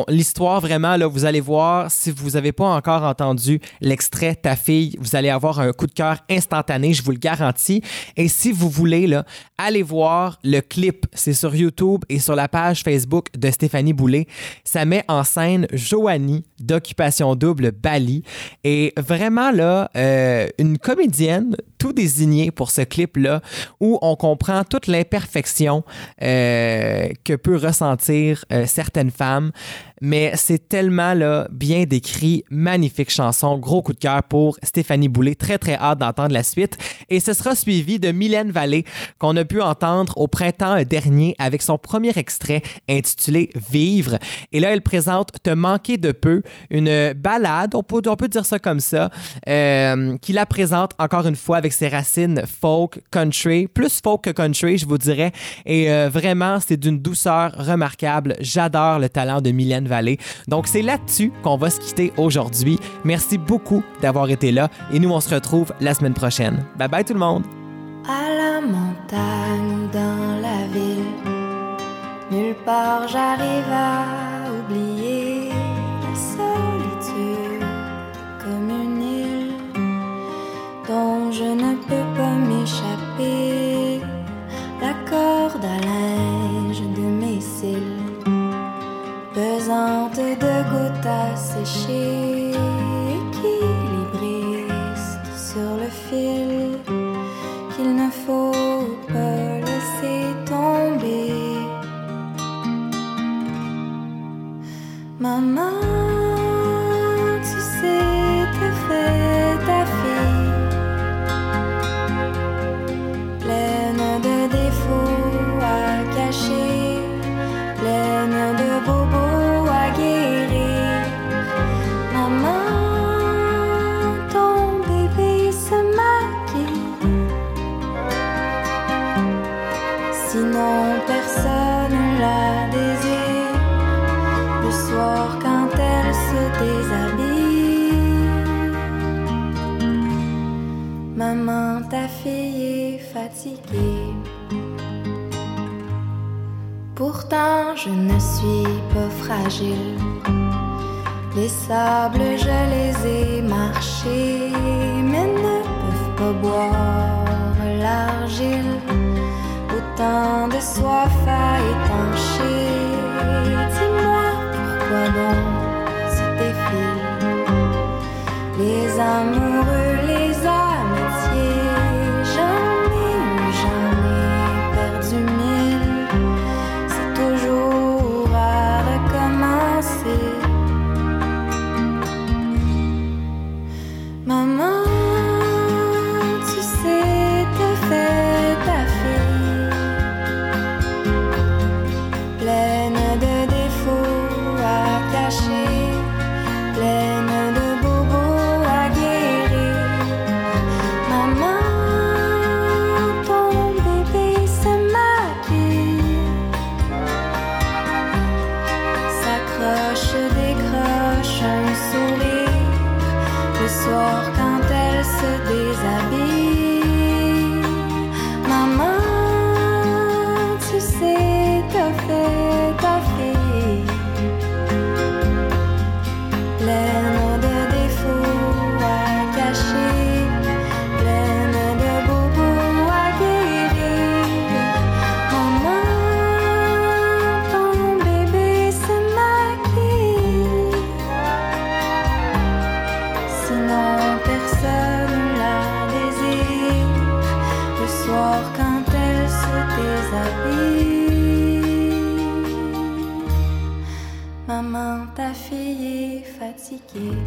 L'histoire, 0.08 0.62
vraiment, 0.62 0.98
là, 0.98 1.08
vous 1.08 1.26
allez 1.26 1.42
voir, 1.42 1.90
si 1.92 2.12
vous 2.12 2.32
n'avez 2.32 2.52
pas 2.52 2.66
encore 2.66 3.04
entendu 3.04 3.60
l'extrait 3.82 4.36
Ta 4.36 4.56
fille, 4.56 4.98
vous 5.00 5.16
allez 5.16 5.30
avoir 5.30 5.60
un 5.60 5.72
coup 5.72 5.88
de 5.88 5.94
cœur 5.94 6.18
instantané, 6.30 6.94
je 6.94 7.04
vous 7.04 7.12
le 7.12 7.18
garantis. 7.18 7.82
Et 8.18 8.28
si 8.28 8.52
vous 8.52 8.70
voulez, 8.70 9.08
là, 9.08 9.26
allez 9.58 9.84
voir 9.84 10.40
le 10.44 10.60
clip. 10.62 11.06
C'est 11.14 11.34
sur 11.34 11.56
YouTube 11.56 12.04
et 12.10 12.20
sur 12.20 12.36
la 12.36 12.48
page 12.48 12.84
Facebook 12.84 13.28
de 13.38 13.52
Stéphanie 13.52 13.94
Boulay. 13.94 14.28
Ça 14.64 14.86
met 14.86 15.04
en 15.08 15.24
scène 15.24 15.68
Joanie 15.72 16.44
d'Occupation 16.60 17.36
Double 17.36 17.72
Bali. 17.72 18.24
Et 18.64 18.94
vraiment, 18.98 19.52
là, 19.52 19.90
euh, 19.96 20.48
une 20.58 20.78
comédienne 20.78 21.56
tout 21.84 21.92
désignée 21.92 22.50
pour 22.50 22.72
ce 22.72 22.80
clip-là 22.80 23.42
où 23.82 24.00
on 24.02 24.16
comprend 24.16 24.64
toute 24.64 24.88
l'imperfection 24.88 25.84
euh, 26.22 27.10
que 27.26 27.34
peut 27.34 27.58
ressentir 27.58 28.46
euh, 28.54 28.66
certaines 28.66 29.12
femmes. 29.12 29.52
Mais 30.00 30.34
c'est 30.36 30.68
tellement 30.68 31.14
là, 31.14 31.48
bien 31.50 31.84
décrit, 31.84 32.44
magnifique 32.50 33.10
chanson, 33.10 33.58
gros 33.58 33.82
coup 33.82 33.94
de 33.94 34.00
cœur 34.00 34.24
pour 34.24 34.58
Stéphanie 34.64 35.08
Boulay. 35.08 35.36
Très, 35.36 35.58
très 35.58 35.76
hâte 35.76 36.00
d'entendre 36.00 36.34
la 36.34 36.44
suite. 36.44 36.78
Et 37.10 37.20
ce 37.20 37.34
sera 37.34 37.56
suivi 37.56 38.00
de 38.00 38.12
Mylène 38.12 38.52
Vallée, 38.52 38.84
qu'on 39.18 39.36
a 39.38 39.46
pu 39.46 39.62
entendre 39.62 40.18
au 40.18 40.28
printemps 40.28 40.84
dernier 40.84 41.36
avec 41.38 41.62
son 41.62 41.78
premier 41.78 42.12
extrait 42.18 42.62
intitulé 42.90 43.50
Vivre. 43.72 44.20
Et 44.52 44.60
là, 44.60 44.72
elle 44.72 44.82
présente 44.82 45.32
Te 45.42 45.50
manquer 45.50 45.98
de 45.98 46.12
peu, 46.12 46.44
une 46.70 47.14
balade, 47.14 47.76
on 47.76 47.84
peut, 47.84 48.02
on 48.08 48.16
peut 48.16 48.28
dire 48.28 48.46
ça 48.46 48.60
comme 48.60 48.80
ça, 48.80 49.10
euh, 49.48 50.18
qui 50.18 50.34
la 50.34 50.46
présente 50.46 50.92
encore 51.00 51.28
une 51.28 51.36
fois 51.36 51.58
avec 51.58 51.72
ses 51.74 51.89
racines 51.89 52.43
folk, 52.45 53.01
country, 53.11 53.67
plus 53.67 54.01
folk 54.01 54.24
que 54.24 54.30
country, 54.30 54.78
je 54.78 54.86
vous 54.86 54.97
dirais. 54.97 55.32
Et 55.65 55.91
euh, 55.91 56.09
vraiment, 56.09 56.59
c'est 56.65 56.78
d'une 56.78 56.99
douceur 56.99 57.53
remarquable. 57.57 58.36
J'adore 58.39 58.99
le 58.99 59.09
talent 59.09 59.41
de 59.41 59.51
Mylène 59.51 59.88
Vallée. 59.88 60.17
Donc, 60.47 60.67
c'est 60.67 60.82
là-dessus 60.82 61.32
qu'on 61.43 61.57
va 61.57 61.69
se 61.69 61.80
quitter 61.80 62.13
aujourd'hui. 62.17 62.80
Merci 63.03 63.38
beaucoup 63.38 63.84
d'avoir 64.01 64.30
été 64.30 64.51
là 64.51 64.69
et 64.91 64.99
nous, 64.99 65.11
on 65.11 65.19
se 65.19 65.34
retrouve 65.34 65.74
la 65.82 65.93
semaine 65.93 66.13
prochaine. 66.13 66.65
Bye 66.78 66.88
bye 66.88 67.03
tout 67.03 67.13
le 67.13 67.19
monde! 67.19 67.43
À 68.07 68.30
la 68.36 68.59
montagne 68.59 69.89
dans 69.93 70.41
la 70.41 70.67
ville, 70.74 71.05
nulle 72.32 72.55
part 72.65 73.07
j'arrive 73.07 73.71
à 73.71 74.03
oublier 74.51 75.33
je 81.34 81.46
ne 81.46 81.74
peux 81.88 82.08
pas 82.16 82.36
m'échapper. 82.50 84.00
La 84.82 84.94
corde 85.10 85.66
à 85.66 85.78
linge 85.86 86.84
de 86.98 87.06
mes 87.22 87.42
cils, 87.42 88.02
pesante 89.34 90.20
de 90.44 90.56
gouttes 90.72 91.06
à 91.06 91.36
sécher, 91.36 92.52
équilibriste 93.18 94.28
sur 95.50 95.72
le 95.82 95.90
fil 96.06 96.52
qu'il 97.72 97.92
ne 97.96 98.10
faut 98.12 98.88
pas 99.08 99.60
laisser 99.68 100.22
tomber. 100.46 101.32
Maman, 105.20 105.93
Pourtant, 146.96 147.76
je 147.76 147.89
ne 147.89 148.18
suis 148.20 148.68
pas 148.94 149.10
fragile. 149.24 149.98
Les 151.36 151.50
sables, 151.50 152.38
je 152.38 152.58
les 152.74 152.96
ai 153.08 153.41
marchés, 153.41 154.52
mais 155.12 155.28
ne 155.28 155.56
peuvent 155.82 156.16
pas 156.16 156.34
boire 156.41 157.26
l'argile. 157.82 158.80
Autant 159.76 160.48
de 160.48 160.60
soif 160.62 161.12
à 161.28 161.58
étancher. 161.74 162.70
Dis-moi 163.74 164.26
pourquoi 164.54 165.04
bon 165.18 165.36
se 166.16 166.26
défile? 166.39 167.02
Les 168.60 169.00
amoureux. 169.00 169.83
ta 255.16 255.34
fille 255.34 256.18
est 256.18 256.24
fatiguée. 256.39 257.18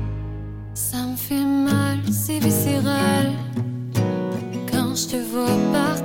Ça 0.74 0.98
me 0.98 1.16
fait 1.16 1.44
mal, 1.44 1.98
c'est 2.10 2.38
viscéral. 2.38 3.32
Quand 4.70 4.94
je 4.94 5.08
te 5.08 5.16
vois 5.16 5.58
pas 5.72 5.95